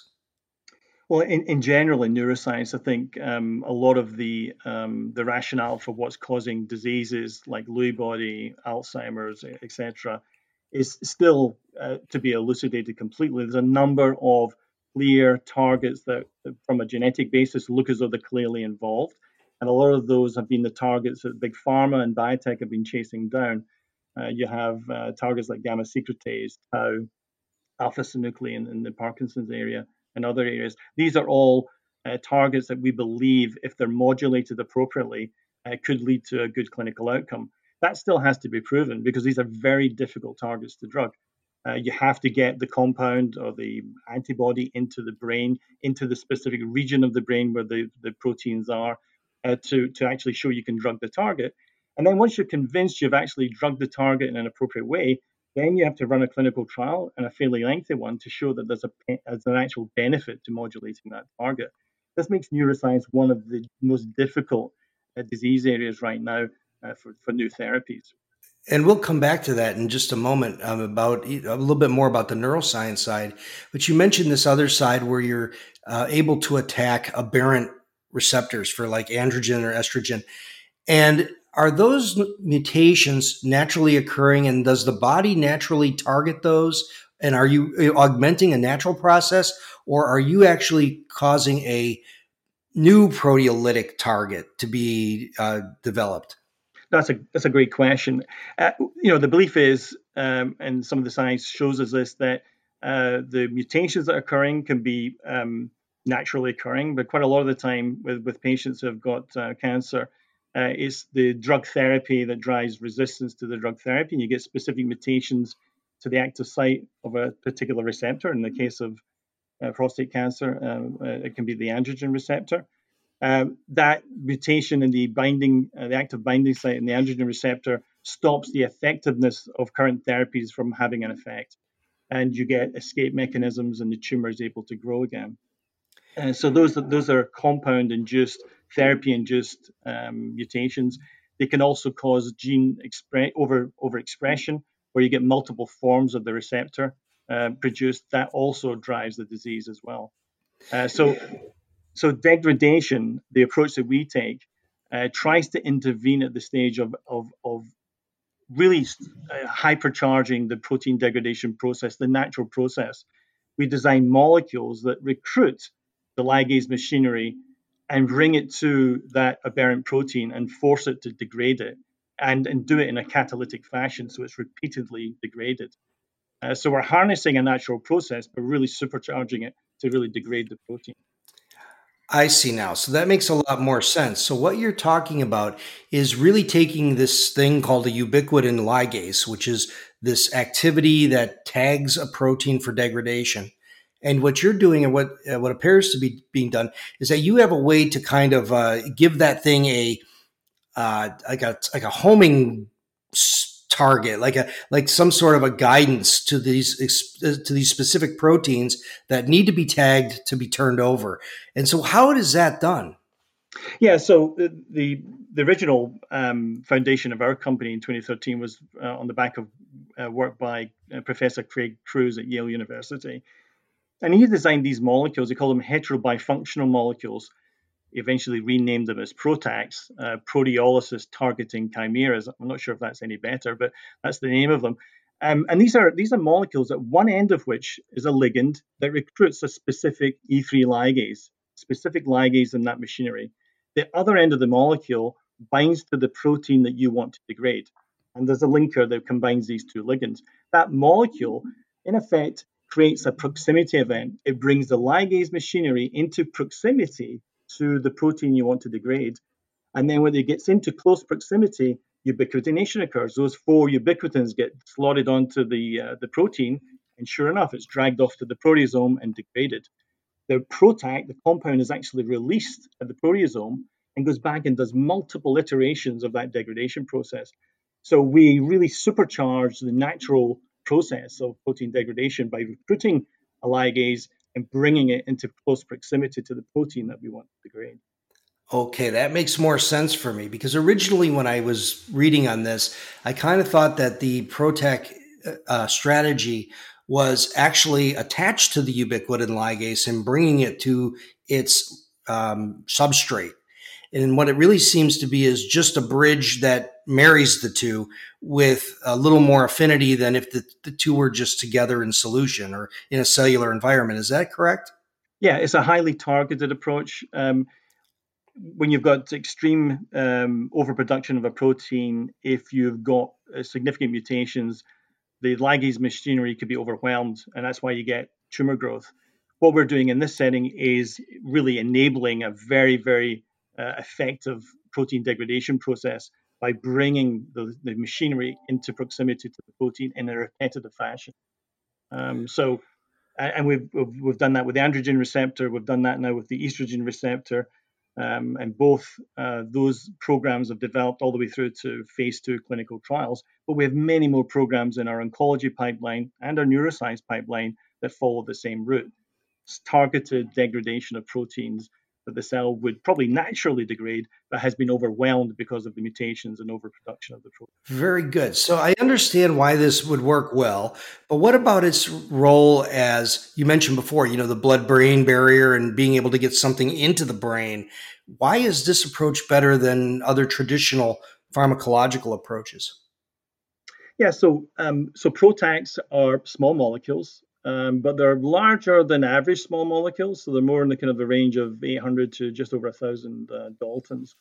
Well, 1.09 1.23
in, 1.23 1.43
in 1.47 1.61
general, 1.61 2.05
in 2.05 2.15
neuroscience, 2.15 2.73
I 2.73 2.83
think 2.83 3.19
um, 3.21 3.65
a 3.67 3.73
lot 3.73 3.99
of 3.99 4.17
the 4.17 4.55
um, 4.65 5.11
the 5.13 5.25
rationale 5.25 5.79
for 5.79 5.91
what's 5.91 6.17
causing 6.17 6.67
diseases 6.67 7.43
like 7.49 7.67
Lewy 7.67 7.97
body, 7.97 8.55
Alzheimer's, 8.65 9.45
etc., 9.45 10.23
is 10.71 10.99
still 11.03 11.59
uh, 11.81 11.97
to 12.11 12.21
be 12.21 12.31
elucidated 12.31 12.97
completely. 12.97 13.43
There's 13.43 13.57
a 13.57 13.63
number 13.63 14.15
of 14.23 14.55
clear 14.95 15.39
targets 15.47 16.03
that, 16.07 16.25
from 16.65 16.81
a 16.81 16.87
genetic 16.87 17.31
basis, 17.31 17.71
look 17.71 17.91
as 17.91 17.99
though 17.99 18.09
they're 18.09 18.21
clearly 18.21 18.63
involved. 18.63 19.15
And 19.61 19.69
a 19.69 19.73
lot 19.73 19.93
of 19.93 20.07
those 20.07 20.37
have 20.37 20.49
been 20.49 20.63
the 20.63 20.71
targets 20.71 21.23
that 21.23 21.41
big 21.41 21.55
pharma 21.67 22.03
and 22.03 22.17
biotech 22.17 22.61
have 22.61 22.71
been 22.71 22.85
chasing 22.85 23.29
down. 23.29 23.65
Uh, 24.19 24.29
you 24.29 24.47
have 24.47 24.79
uh, 24.91 25.13
targets 25.13 25.49
like 25.49 25.63
gamma 25.63 25.85
secretase, 25.85 26.55
tau, 26.75 26.99
alpha 27.81 28.01
synuclein 28.01 28.71
in 28.71 28.83
the 28.83 28.91
Parkinson's 28.91 29.51
area, 29.51 29.87
and 30.17 30.25
other 30.25 30.43
areas. 30.43 30.77
These 30.97 31.17
are 31.17 31.29
all 31.29 31.69
uh, 32.07 32.17
targets 32.27 32.69
that 32.69 32.81
we 32.81 32.91
believe, 32.91 33.57
if 33.63 33.77
they're 33.77 33.89
modulated 33.89 34.59
appropriately, 34.59 35.33
uh, 35.67 35.77
could 35.85 36.01
lead 36.01 36.25
to 36.27 36.43
a 36.43 36.49
good 36.49 36.71
clinical 36.71 37.09
outcome. 37.09 37.51
That 37.83 37.97
still 37.97 38.19
has 38.19 38.39
to 38.39 38.49
be 38.49 38.61
proven 38.61 39.03
because 39.03 39.25
these 39.25 39.39
are 39.39 39.47
very 39.49 39.89
difficult 39.89 40.39
targets 40.39 40.77
to 40.77 40.87
drug. 40.87 41.13
Uh, 41.69 41.75
you 41.75 41.93
have 41.93 42.19
to 42.21 42.31
get 42.31 42.59
the 42.59 42.67
compound 42.67 43.37
or 43.37 43.53
the 43.53 43.83
antibody 44.09 44.71
into 44.75 45.03
the 45.03 45.13
brain, 45.13 45.59
into 45.83 46.07
the 46.07 46.17
specific 46.17 46.61
region 46.65 47.05
of 47.05 47.13
the 47.13 47.21
brain 47.21 47.53
where 47.53 47.65
the, 47.65 47.89
the 48.03 48.13
proteins 48.19 48.71
are, 48.71 48.99
uh, 49.45 49.57
to, 49.63 49.89
to 49.89 50.07
actually 50.07 50.33
show 50.33 50.49
you 50.49 50.65
can 50.65 50.79
drug 50.79 50.99
the 51.01 51.09
target. 51.09 51.55
And 51.99 52.07
then 52.07 52.17
once 52.17 52.39
you're 52.39 52.47
convinced 52.47 53.01
you've 53.01 53.13
actually 53.13 53.51
drugged 53.51 53.79
the 53.79 53.87
target 53.87 54.29
in 54.31 54.37
an 54.37 54.47
appropriate 54.47 54.87
way, 54.87 55.21
then 55.55 55.77
you 55.77 55.85
have 55.85 55.97
to 55.97 56.07
run 56.07 56.23
a 56.23 56.29
clinical 56.29 56.65
trial 56.65 57.11
and 57.17 57.27
a 57.27 57.31
fairly 57.31 57.65
lengthy 57.65 57.95
one 57.95 58.19
to 58.21 58.31
show 58.31 58.55
that 58.55 58.67
there's, 58.69 58.85
a, 58.85 58.91
there's 59.27 59.47
an 59.47 59.57
actual 59.57 59.91
benefit 59.97 60.43
to 60.45 60.53
modulating 60.53 61.11
that 61.11 61.25
target. 61.39 61.71
This 62.17 62.31
makes 62.31 62.49
neuroscience 62.49 63.05
one 63.11 63.31
of 63.31 63.49
the 63.49 63.67
most 63.83 64.07
difficult 64.17 64.73
uh, 65.19 65.23
disease 65.23 65.67
areas 65.67 66.01
right 66.01 66.23
now 66.23 66.47
uh, 66.83 66.95
for, 66.95 67.15
for 67.23 67.33
new 67.33 67.51
therapies. 67.51 68.13
And 68.69 68.87
we'll 68.87 68.99
come 68.99 69.21
back 69.21 69.43
to 69.45 69.55
that 69.55 69.77
in 69.77 69.89
just 69.89 70.13
a 70.13 70.17
moment 70.17 70.61
um, 70.63 70.81
about 70.81 71.25
a 71.27 71.39
little 71.39 71.75
bit 71.75 71.91
more 71.91 72.07
about 72.07 72.29
the 72.29 72.35
neuroscience 72.35 72.99
side. 72.99 73.35
But 73.73 73.89
you 73.89 73.95
mentioned 73.95 74.31
this 74.31 74.47
other 74.47 74.69
side 74.69 75.03
where 75.03 75.21
you're 75.21 75.53
uh, 75.87 76.07
able 76.09 76.39
to 76.41 76.57
attack 76.57 77.11
aberrant 77.17 77.71
receptors 78.13 78.71
for 78.71 78.87
like 78.87 79.09
androgen 79.09 79.63
or 79.63 79.73
estrogen. 79.73 80.23
And 80.87 81.31
are 81.55 81.71
those 81.71 82.21
mutations 82.39 83.41
naturally 83.43 83.97
occurring 83.97 84.47
and 84.47 84.65
does 84.65 84.85
the 84.85 84.93
body 84.93 85.35
naturally 85.35 85.93
target 85.93 86.43
those? 86.43 86.89
And 87.21 87.35
are 87.35 87.47
you 87.47 87.93
augmenting 87.97 88.53
a 88.53 88.59
natural 88.59 88.95
process 88.95 89.53
or 89.87 90.07
are 90.07 90.21
you 90.21 90.45
actually 90.45 91.03
causing 91.11 91.59
a 91.61 92.01
new 92.75 93.09
proteolytic 93.09 93.99
target 93.99 94.47
to 94.59 94.67
be 94.67 95.33
uh, 95.39 95.63
developed? 95.83 96.37
That's 96.91 97.11
a 97.11 97.21
that's 97.33 97.45
a 97.45 97.51
great 97.51 97.73
question. 97.73 98.25
Uh, 98.59 98.73
you 98.79 99.11
know, 99.13 99.19
the 99.19 99.29
belief 99.29 99.57
is, 99.57 99.97
um, 100.17 100.57
and 100.59 100.85
some 100.85 100.99
of 100.99 101.05
the 101.05 101.11
science 101.11 101.47
shows 101.47 101.81
us 101.81 101.93
this, 101.93 102.15
that 102.15 102.43
uh, 102.83 103.23
the 103.29 103.49
mutations 103.51 104.07
that 104.07 104.15
are 104.15 104.19
occurring 104.19 104.65
can 104.65 104.83
be 104.83 105.17
um, 105.25 105.71
naturally 106.05 106.51
occurring, 106.51 106.97
but 106.97 107.09
quite 107.09 107.23
a 107.23 107.27
lot 107.27 107.41
of 107.41 107.47
the 107.47 107.55
time 107.55 107.99
with, 108.03 108.25
with 108.25 108.41
patients 108.41 108.81
who 108.81 108.89
have 108.89 109.01
got 109.01 109.37
uh, 109.37 109.55
cancer, 109.55 110.11
uh, 110.57 110.73
it's 110.77 111.07
the 111.13 111.33
drug 111.35 111.67
therapy 111.67 112.25
that 112.25 112.41
drives 112.41 112.81
resistance 112.81 113.35
to 113.35 113.47
the 113.47 113.57
drug 113.57 113.79
therapy, 113.81 114.17
and 114.17 114.23
you 114.23 114.27
get 114.29 114.43
specific 114.43 114.85
mutations 114.85 115.57
to 116.01 116.09
the 116.09 116.19
active 116.19 116.47
site 116.47 116.85
of 117.05 117.15
a 117.15 117.31
particular 117.31 117.85
receptor. 117.85 118.33
In 118.33 118.43
the 118.43 118.51
case 118.51 118.81
of 118.81 118.99
uh, 119.63 119.71
prostate 119.71 120.13
cancer, 120.13 120.59
um, 120.61 120.99
uh, 121.01 121.27
it 121.27 121.37
can 121.37 121.45
be 121.45 121.55
the 121.55 121.69
androgen 121.69 122.13
receptor. 122.13 122.67
Um, 123.23 123.59
that 123.69 124.03
mutation 124.11 124.83
in 124.83 124.91
the 124.91 125.07
binding, 125.09 125.71
uh, 125.79 125.89
the 125.89 125.95
active 125.95 126.25
binding 126.25 126.55
site 126.55 126.77
in 126.77 126.87
the 126.87 126.95
androgen 126.95 127.27
receptor 127.27 127.83
stops 128.03 128.51
the 128.51 128.63
effectiveness 128.63 129.47
of 129.59 129.75
current 129.75 130.07
therapies 130.07 130.51
from 130.51 130.73
having 130.73 131.05
an 131.05 131.11
effect, 131.11 131.57
and 132.11 132.35
you 132.35 132.47
get 132.47 132.75
escape 132.75 133.13
mechanisms, 133.13 133.81
and 133.81 133.93
the 133.93 133.99
tumor 133.99 134.29
is 134.29 134.41
able 134.41 134.63
to 134.65 134.77
grow 134.77 135.03
again. 135.03 135.37
So 136.33 136.51
those 136.51 136.75
those 136.75 137.09
are 137.11 137.25
compound-induced, 137.25 138.43
therapy-induced 138.75 139.71
um, 139.87 140.35
mutations. 140.35 140.99
They 141.39 141.47
can 141.47 141.63
also 141.63 141.91
cause 141.91 142.33
gene 142.33 142.79
expre- 142.85 143.33
over 143.37 143.71
overexpression, 143.83 144.63
where 144.93 145.05
you 145.05 145.11
get 145.11 145.23
multiple 145.23 145.67
forms 145.67 146.15
of 146.15 146.25
the 146.25 146.33
receptor 146.33 146.95
uh, 147.29 147.51
produced. 147.61 148.05
That 148.11 148.31
also 148.33 148.75
drives 148.75 149.17
the 149.17 149.25
disease 149.25 149.69
as 149.69 149.81
well. 149.83 150.13
Uh, 150.73 150.89
so 150.89 151.17
so 151.95 152.13
degradation, 152.13 153.21
the 153.33 153.43
approach 153.43 153.75
that 153.75 153.87
we 153.87 154.05
take, 154.05 154.47
uh, 154.93 155.09
tries 155.13 155.51
to 155.51 155.65
intervene 155.65 156.23
at 156.23 156.35
the 156.35 156.41
stage 156.41 156.79
of, 156.79 156.95
of, 157.07 157.33
of 157.45 157.65
really 158.51 158.87
uh, 159.31 159.47
hypercharging 159.47 160.49
the 160.49 160.57
protein 160.57 160.99
degradation 160.99 161.57
process, 161.57 161.97
the 161.97 162.09
natural 162.09 162.47
process. 162.47 163.05
We 163.57 163.67
design 163.67 164.09
molecules 164.09 164.83
that 164.83 165.03
recruit 165.03 165.71
the 166.17 166.25
ligase 166.25 166.69
machinery 166.69 167.37
and 167.89 168.09
bring 168.09 168.35
it 168.35 168.53
to 168.55 169.03
that 169.13 169.39
aberrant 169.45 169.85
protein 169.85 170.33
and 170.33 170.51
force 170.51 170.87
it 170.87 171.03
to 171.03 171.13
degrade 171.13 171.61
it 171.61 171.77
and, 172.19 172.47
and 172.47 172.67
do 172.67 172.79
it 172.79 172.89
in 172.89 172.99
a 172.99 173.05
catalytic 173.05 173.65
fashion 173.67 174.11
so 174.11 174.23
it's 174.23 174.39
repeatedly 174.39 175.15
degraded. 175.23 175.75
Uh, 176.43 176.55
so 176.55 176.71
we're 176.71 176.83
harnessing 176.83 177.37
a 177.37 177.43
natural 177.43 177.79
process, 177.79 178.27
but 178.27 178.43
really 178.43 178.67
supercharging 178.67 179.47
it 179.47 179.55
to 179.81 179.91
really 179.91 180.09
degrade 180.09 180.49
the 180.49 180.57
protein. 180.69 180.95
I 182.11 182.27
see 182.27 182.51
now. 182.51 182.75
So 182.75 182.93
that 182.93 183.07
makes 183.09 183.29
a 183.29 183.35
lot 183.35 183.61
more 183.61 183.81
sense. 183.81 184.21
So 184.21 184.35
what 184.35 184.59
you're 184.59 184.73
talking 184.73 185.23
about 185.23 185.59
is 185.93 186.17
really 186.17 186.43
taking 186.43 186.97
this 186.97 187.31
thing 187.31 187.63
called 187.63 187.87
a 187.87 187.91
ubiquitin 187.91 188.61
ligase, 188.61 189.29
which 189.29 189.47
is 189.47 189.73
this 190.03 190.33
activity 190.35 191.07
that 191.07 191.45
tags 191.47 191.97
a 191.97 192.07
protein 192.07 192.59
for 192.59 192.73
degradation. 192.73 193.53
And 194.03 194.23
what 194.23 194.43
you're 194.43 194.55
doing 194.55 194.85
and 194.85 194.93
what 194.93 195.11
uh, 195.31 195.39
what 195.39 195.53
appears 195.53 195.91
to 195.91 195.99
be 195.99 196.25
being 196.33 196.51
done 196.51 196.71
is 197.01 197.11
that 197.11 197.19
you 197.19 197.37
have 197.37 197.53
a 197.53 197.59
way 197.59 197.89
to 197.91 198.01
kind 198.01 198.33
of 198.33 198.51
uh, 198.51 198.81
give 198.97 199.19
that 199.19 199.43
thing 199.43 199.67
a 199.67 200.01
uh, 200.75 201.11
like 201.29 201.43
a 201.43 201.59
like 201.75 201.83
a 201.83 201.91
homing 201.91 202.69
target, 203.71 204.21
like 204.21 204.37
a 204.37 204.49
like 204.71 204.89
some 204.89 205.11
sort 205.11 205.37
of 205.37 205.43
a 205.43 205.51
guidance 205.51 206.23
to 206.27 206.39
these 206.39 206.77
to 207.21 207.53
these 207.53 207.71
specific 207.71 208.19
proteins 208.19 208.83
that 209.09 209.29
need 209.29 209.47
to 209.47 209.53
be 209.53 209.65
tagged 209.65 210.21
to 210.27 210.37
be 210.37 210.49
turned 210.49 210.81
over. 210.81 211.21
And 211.57 211.67
so, 211.69 211.81
how 211.81 212.11
is 212.13 212.33
that 212.35 212.61
done? 212.61 212.97
Yeah, 213.81 213.97
so 213.97 214.35
the 214.37 215.03
the, 215.33 215.43
original 215.43 215.99
um, 216.11 216.63
foundation 216.67 217.13
of 217.13 217.23
our 217.23 217.35
company 217.35 217.73
in 217.73 217.81
2013 217.81 218.39
was 218.39 218.59
uh, 218.83 218.99
on 218.99 219.07
the 219.07 219.15
back 219.15 219.39
of 219.39 219.47
uh, 220.01 220.11
work 220.11 220.39
by 220.39 220.71
uh, 220.95 221.01
Professor 221.01 221.43
Craig 221.43 221.77
Crews 221.85 222.19
at 222.19 222.27
Yale 222.27 222.51
University, 222.51 223.23
and 224.03 224.13
he 224.13 224.27
designed 224.27 224.67
these 224.67 224.81
molecules. 224.81 225.31
He 225.31 225.35
called 225.35 225.57
them 225.57 225.65
heterobifunctional 225.65 226.69
molecules 226.69 227.31
eventually 227.93 228.41
renamed 228.41 228.87
them 228.87 228.99
as 228.99 229.13
PROTACs, 229.13 229.91
uh, 229.99 230.17
proteolysis 230.25 231.07
targeting 231.11 231.71
chimeras. 231.71 232.29
I'm 232.29 232.49
not 232.49 232.61
sure 232.61 232.75
if 232.75 232.81
that's 232.81 233.03
any 233.03 233.17
better, 233.17 233.55
but 233.55 233.73
that's 234.03 234.19
the 234.19 234.29
name 234.29 234.51
of 234.51 234.63
them. 234.63 234.77
Um, 235.23 235.47
and 235.49 235.61
these 235.61 235.77
are 235.77 235.91
these 235.91 236.13
are 236.13 236.19
molecules 236.19 236.71
at 236.71 236.81
one 236.81 237.09
end 237.09 237.31
of 237.33 237.43
which 237.43 237.79
is 237.93 238.07
a 238.07 238.11
ligand 238.11 238.63
that 238.79 238.93
recruits 238.93 239.43
a 239.43 239.49
specific 239.49 240.19
E3 240.31 240.65
ligase, 240.65 241.29
specific 241.57 242.07
ligase 242.07 242.55
in 242.55 242.63
that 242.63 242.81
machinery. 242.81 243.31
The 243.77 243.89
other 243.93 244.17
end 244.17 244.33
of 244.33 244.41
the 244.41 244.47
molecule 244.47 245.17
binds 245.51 245.85
to 245.85 245.97
the 245.97 246.09
protein 246.09 246.63
that 246.63 246.79
you 246.79 246.91
want 246.91 247.15
to 247.15 247.21
degrade. 247.29 247.69
And 248.15 248.29
there's 248.29 248.43
a 248.43 248.47
linker 248.47 248.89
that 248.89 249.07
combines 249.07 249.47
these 249.47 249.65
two 249.65 249.85
ligands. 249.85 250.21
That 250.53 250.73
molecule, 250.73 251.45
in 251.85 251.95
effect, 251.95 252.47
creates 252.69 253.07
a 253.07 253.13
proximity 253.13 253.79
event. 253.79 254.15
It 254.25 254.41
brings 254.41 254.69
the 254.69 254.79
ligase 254.79 255.33
machinery 255.33 255.91
into 255.93 256.25
proximity 256.25 257.21
to 257.59 257.79
the 257.79 257.91
protein 257.91 258.35
you 258.35 258.47
want 258.47 258.63
to 258.63 258.69
degrade. 258.69 259.19
And 259.75 259.89
then 259.89 260.03
when 260.03 260.15
it 260.15 260.27
gets 260.27 260.49
into 260.49 260.73
close 260.73 261.05
proximity, 261.05 261.79
ubiquitination 262.07 262.83
occurs. 262.83 263.15
Those 263.15 263.35
four 263.35 263.69
ubiquitins 263.69 264.37
get 264.37 264.53
slotted 264.65 265.09
onto 265.09 265.45
the, 265.45 265.81
uh, 265.81 265.95
the 266.01 266.09
protein, 266.09 266.61
and 266.99 267.09
sure 267.09 267.31
enough, 267.31 267.55
it's 267.55 267.67
dragged 267.67 268.01
off 268.01 268.17
to 268.19 268.25
the 268.25 268.37
proteasome 268.37 268.97
and 269.01 269.15
degraded. 269.15 269.67
The 270.29 270.41
PROTAC, 270.41 271.09
the 271.09 271.17
compound, 271.25 271.61
is 271.61 271.71
actually 271.71 272.05
released 272.05 272.69
at 272.81 272.89
the 272.89 272.95
proteasome 272.95 273.65
and 273.97 274.07
goes 274.07 274.19
back 274.19 274.47
and 274.47 274.57
does 274.57 274.73
multiple 274.73 275.39
iterations 275.39 276.05
of 276.05 276.13
that 276.13 276.33
degradation 276.33 276.87
process. 276.87 277.33
So 277.83 278.01
we 278.01 278.39
really 278.39 278.69
supercharge 278.69 279.61
the 279.61 279.73
natural 279.73 280.41
process 280.67 281.21
of 281.21 281.37
protein 281.45 281.73
degradation 281.73 282.29
by 282.29 282.41
recruiting 282.41 283.07
a 283.43 283.49
ligase 283.49 284.09
and 284.35 284.49
bringing 284.51 284.91
it 284.91 285.05
into 285.07 285.29
close 285.45 285.65
proximity 285.65 286.23
to 286.23 286.35
the 286.35 286.45
protein 286.53 286.87
that 286.89 287.01
we 287.03 287.09
want 287.09 287.27
to 287.27 287.49
degrade. 287.49 287.79
Okay, 288.53 288.91
that 288.91 289.13
makes 289.13 289.39
more 289.39 289.59
sense 289.59 289.95
for 289.95 290.13
me 290.13 290.29
because 290.29 290.57
originally 290.57 291.11
when 291.11 291.27
I 291.27 291.41
was 291.41 291.85
reading 291.93 292.27
on 292.27 292.43
this, 292.43 292.77
I 293.05 293.13
kind 293.13 293.41
of 293.41 293.49
thought 293.49 293.77
that 293.77 294.01
the 294.01 294.27
PROTAC 294.27 294.93
uh, 295.47 295.67
strategy 295.69 296.51
was 296.89 297.33
actually 297.37 297.95
attached 297.95 298.53
to 298.55 298.63
the 298.63 298.85
ubiquitin 298.85 299.29
ligase 299.29 299.87
and 299.87 300.05
bringing 300.05 300.41
it 300.41 300.59
to 300.61 300.97
its 301.29 301.89
um, 302.09 302.65
substrate. 302.67 303.31
And 303.93 304.17
what 304.17 304.29
it 304.29 304.37
really 304.37 304.59
seems 304.59 304.99
to 304.99 305.07
be 305.07 305.25
is 305.25 305.45
just 305.45 305.77
a 305.77 305.81
bridge 305.81 306.41
that 306.43 306.75
marries 306.87 307.41
the 307.41 307.51
two 307.51 307.89
with 308.21 308.79
a 308.85 308.97
little 308.97 309.21
more 309.21 309.45
affinity 309.45 309.95
than 309.97 310.15
if 310.15 310.31
the, 310.31 310.45
the 310.63 310.71
two 310.71 310.95
were 310.95 311.11
just 311.11 311.41
together 311.41 311.83
in 311.83 311.93
solution 311.93 312.55
or 312.55 312.71
in 312.91 313.01
a 313.01 313.05
cellular 313.05 313.53
environment. 313.53 313.99
Is 313.99 314.09
that 314.11 314.33
correct? 314.33 314.71
Yeah, 315.21 315.37
it's 315.37 315.55
a 315.55 315.63
highly 315.63 315.95
targeted 315.95 316.53
approach. 316.53 317.05
Um, 317.13 317.47
when 318.35 318.71
you've 318.71 318.83
got 318.83 319.13
extreme 319.13 319.87
um, 319.93 320.51
overproduction 320.55 321.17
of 321.17 321.25
a 321.25 321.31
protein, 321.31 322.15
if 322.23 322.53
you've 322.53 322.83
got 322.83 323.13
uh, 323.37 323.43
significant 323.43 323.91
mutations, 323.91 324.65
the 325.21 325.37
ligase 325.37 325.79
machinery 325.79 326.35
could 326.35 326.49
be 326.49 326.57
overwhelmed, 326.57 327.23
and 327.35 327.45
that's 327.45 327.63
why 327.63 327.73
you 327.73 327.85
get 327.85 328.09
tumor 328.31 328.57
growth. 328.57 328.91
What 329.41 329.53
we're 329.53 329.65
doing 329.65 329.89
in 329.89 329.99
this 329.99 330.17
setting 330.17 330.47
is 330.47 331.01
really 331.23 331.59
enabling 331.59 332.23
a 332.23 332.31
very, 332.31 332.77
very 332.77 333.25
uh, 333.61 333.75
effective 333.79 334.43
protein 334.73 335.03
degradation 335.03 335.59
process 335.59 336.11
by 336.41 336.53
bringing 336.53 337.27
the, 337.35 337.55
the, 337.65 337.75
machinery 337.75 338.37
into 338.49 338.73
proximity 338.73 339.29
to 339.29 339.43
the 339.47 339.53
protein 339.59 339.93
in 339.97 340.09
a 340.09 340.17
repetitive 340.17 340.73
fashion. 340.75 341.13
Um, 341.93 342.27
so, 342.27 342.61
and 343.19 343.47
we've, 343.47 343.69
we've 344.01 344.17
done 344.17 344.33
that 344.35 344.47
with 344.47 344.55
the 344.55 344.63
androgen 344.63 344.99
receptor. 344.99 345.51
We've 345.51 345.65
done 345.65 345.83
that 345.83 346.01
now 346.01 346.15
with 346.15 346.29
the 346.29 346.43
estrogen 346.47 346.85
receptor. 346.87 347.49
Um, 348.01 348.39
and 348.41 348.57
both 348.57 348.87
uh, 349.19 349.43
those 349.51 349.91
programs 350.01 350.49
have 350.49 350.61
developed 350.61 351.03
all 351.03 351.13
the 351.13 351.19
way 351.19 351.29
through 351.29 351.51
to 351.63 351.85
phase 351.95 352.21
two 352.21 352.39
clinical 352.47 352.81
trials. 352.81 353.23
But 353.47 353.57
we 353.57 353.65
have 353.65 353.75
many 353.75 354.09
more 354.09 354.25
programs 354.25 354.79
in 354.79 354.89
our 354.89 355.05
oncology 355.05 355.55
pipeline 355.55 356.11
and 356.23 356.39
our 356.39 356.47
neuroscience 356.47 357.03
pipeline 357.07 357.57
that 357.83 357.93
follow 357.93 358.23
the 358.23 358.35
same 358.35 358.65
route. 358.65 358.91
It's 359.45 359.59
targeted 359.67 360.33
degradation 360.33 360.97
of 360.97 361.07
proteins 361.07 361.69
that 362.07 362.15
the 362.15 362.23
cell 362.23 362.55
would 362.57 362.83
probably 362.83 363.07
naturally 363.07 363.65
degrade, 363.65 364.07
but 364.31 364.41
has 364.41 364.55
been 364.55 364.71
overwhelmed 364.71 365.37
because 365.37 365.67
of 365.67 365.75
the 365.75 365.83
mutations 365.83 366.41
and 366.41 366.51
overproduction 366.51 367.15
of 367.15 367.23
the 367.23 367.31
protein. 367.31 367.55
Very 367.67 368.03
good. 368.03 368.37
So 368.37 368.57
I 368.57 368.75
understand 368.81 369.37
why 369.37 369.57
this 369.57 369.85
would 369.85 370.01
work 370.01 370.33
well, 370.35 370.77
but 371.09 371.17
what 371.17 371.35
about 371.35 371.65
its 371.65 371.89
role 371.89 372.65
as 372.65 373.33
you 373.37 373.47
mentioned 373.47 373.77
before, 373.77 374.07
you 374.07 374.17
know, 374.17 374.27
the 374.27 374.37
blood 374.37 374.67
brain 374.67 375.05
barrier 375.05 375.55
and 375.55 375.77
being 375.77 375.95
able 375.95 376.11
to 376.11 376.19
get 376.19 376.35
something 376.35 376.71
into 376.71 377.05
the 377.05 377.13
brain? 377.13 377.69
Why 378.19 378.39
is 378.39 378.67
this 378.67 378.85
approach 378.85 379.21
better 379.29 379.57
than 379.57 380.03
other 380.03 380.25
traditional 380.25 380.99
pharmacological 381.35 382.15
approaches? 382.15 382.81
Yeah, 383.99 384.11
so 384.11 384.47
um, 384.57 384.93
so 384.97 385.11
PROTACs 385.11 385.79
are 385.93 386.23
small 386.25 386.55
molecules 386.55 387.23
um, 387.45 387.81
but 387.81 387.97
they're 387.97 388.17
larger 388.17 388.85
than 388.85 389.03
average 389.05 389.41
small 389.41 389.65
molecules, 389.65 390.25
so 390.25 390.33
they're 390.33 390.43
more 390.43 390.63
in 390.63 390.69
the 390.69 390.77
kind 390.77 390.91
of 390.91 390.99
the 390.99 391.07
range 391.07 391.37
of 391.37 391.63
800 391.63 392.13
to 392.15 392.31
just 392.31 392.53
over 392.53 392.69
1,000 392.69 393.31
uh, 393.31 393.51
daltons. 393.61 394.15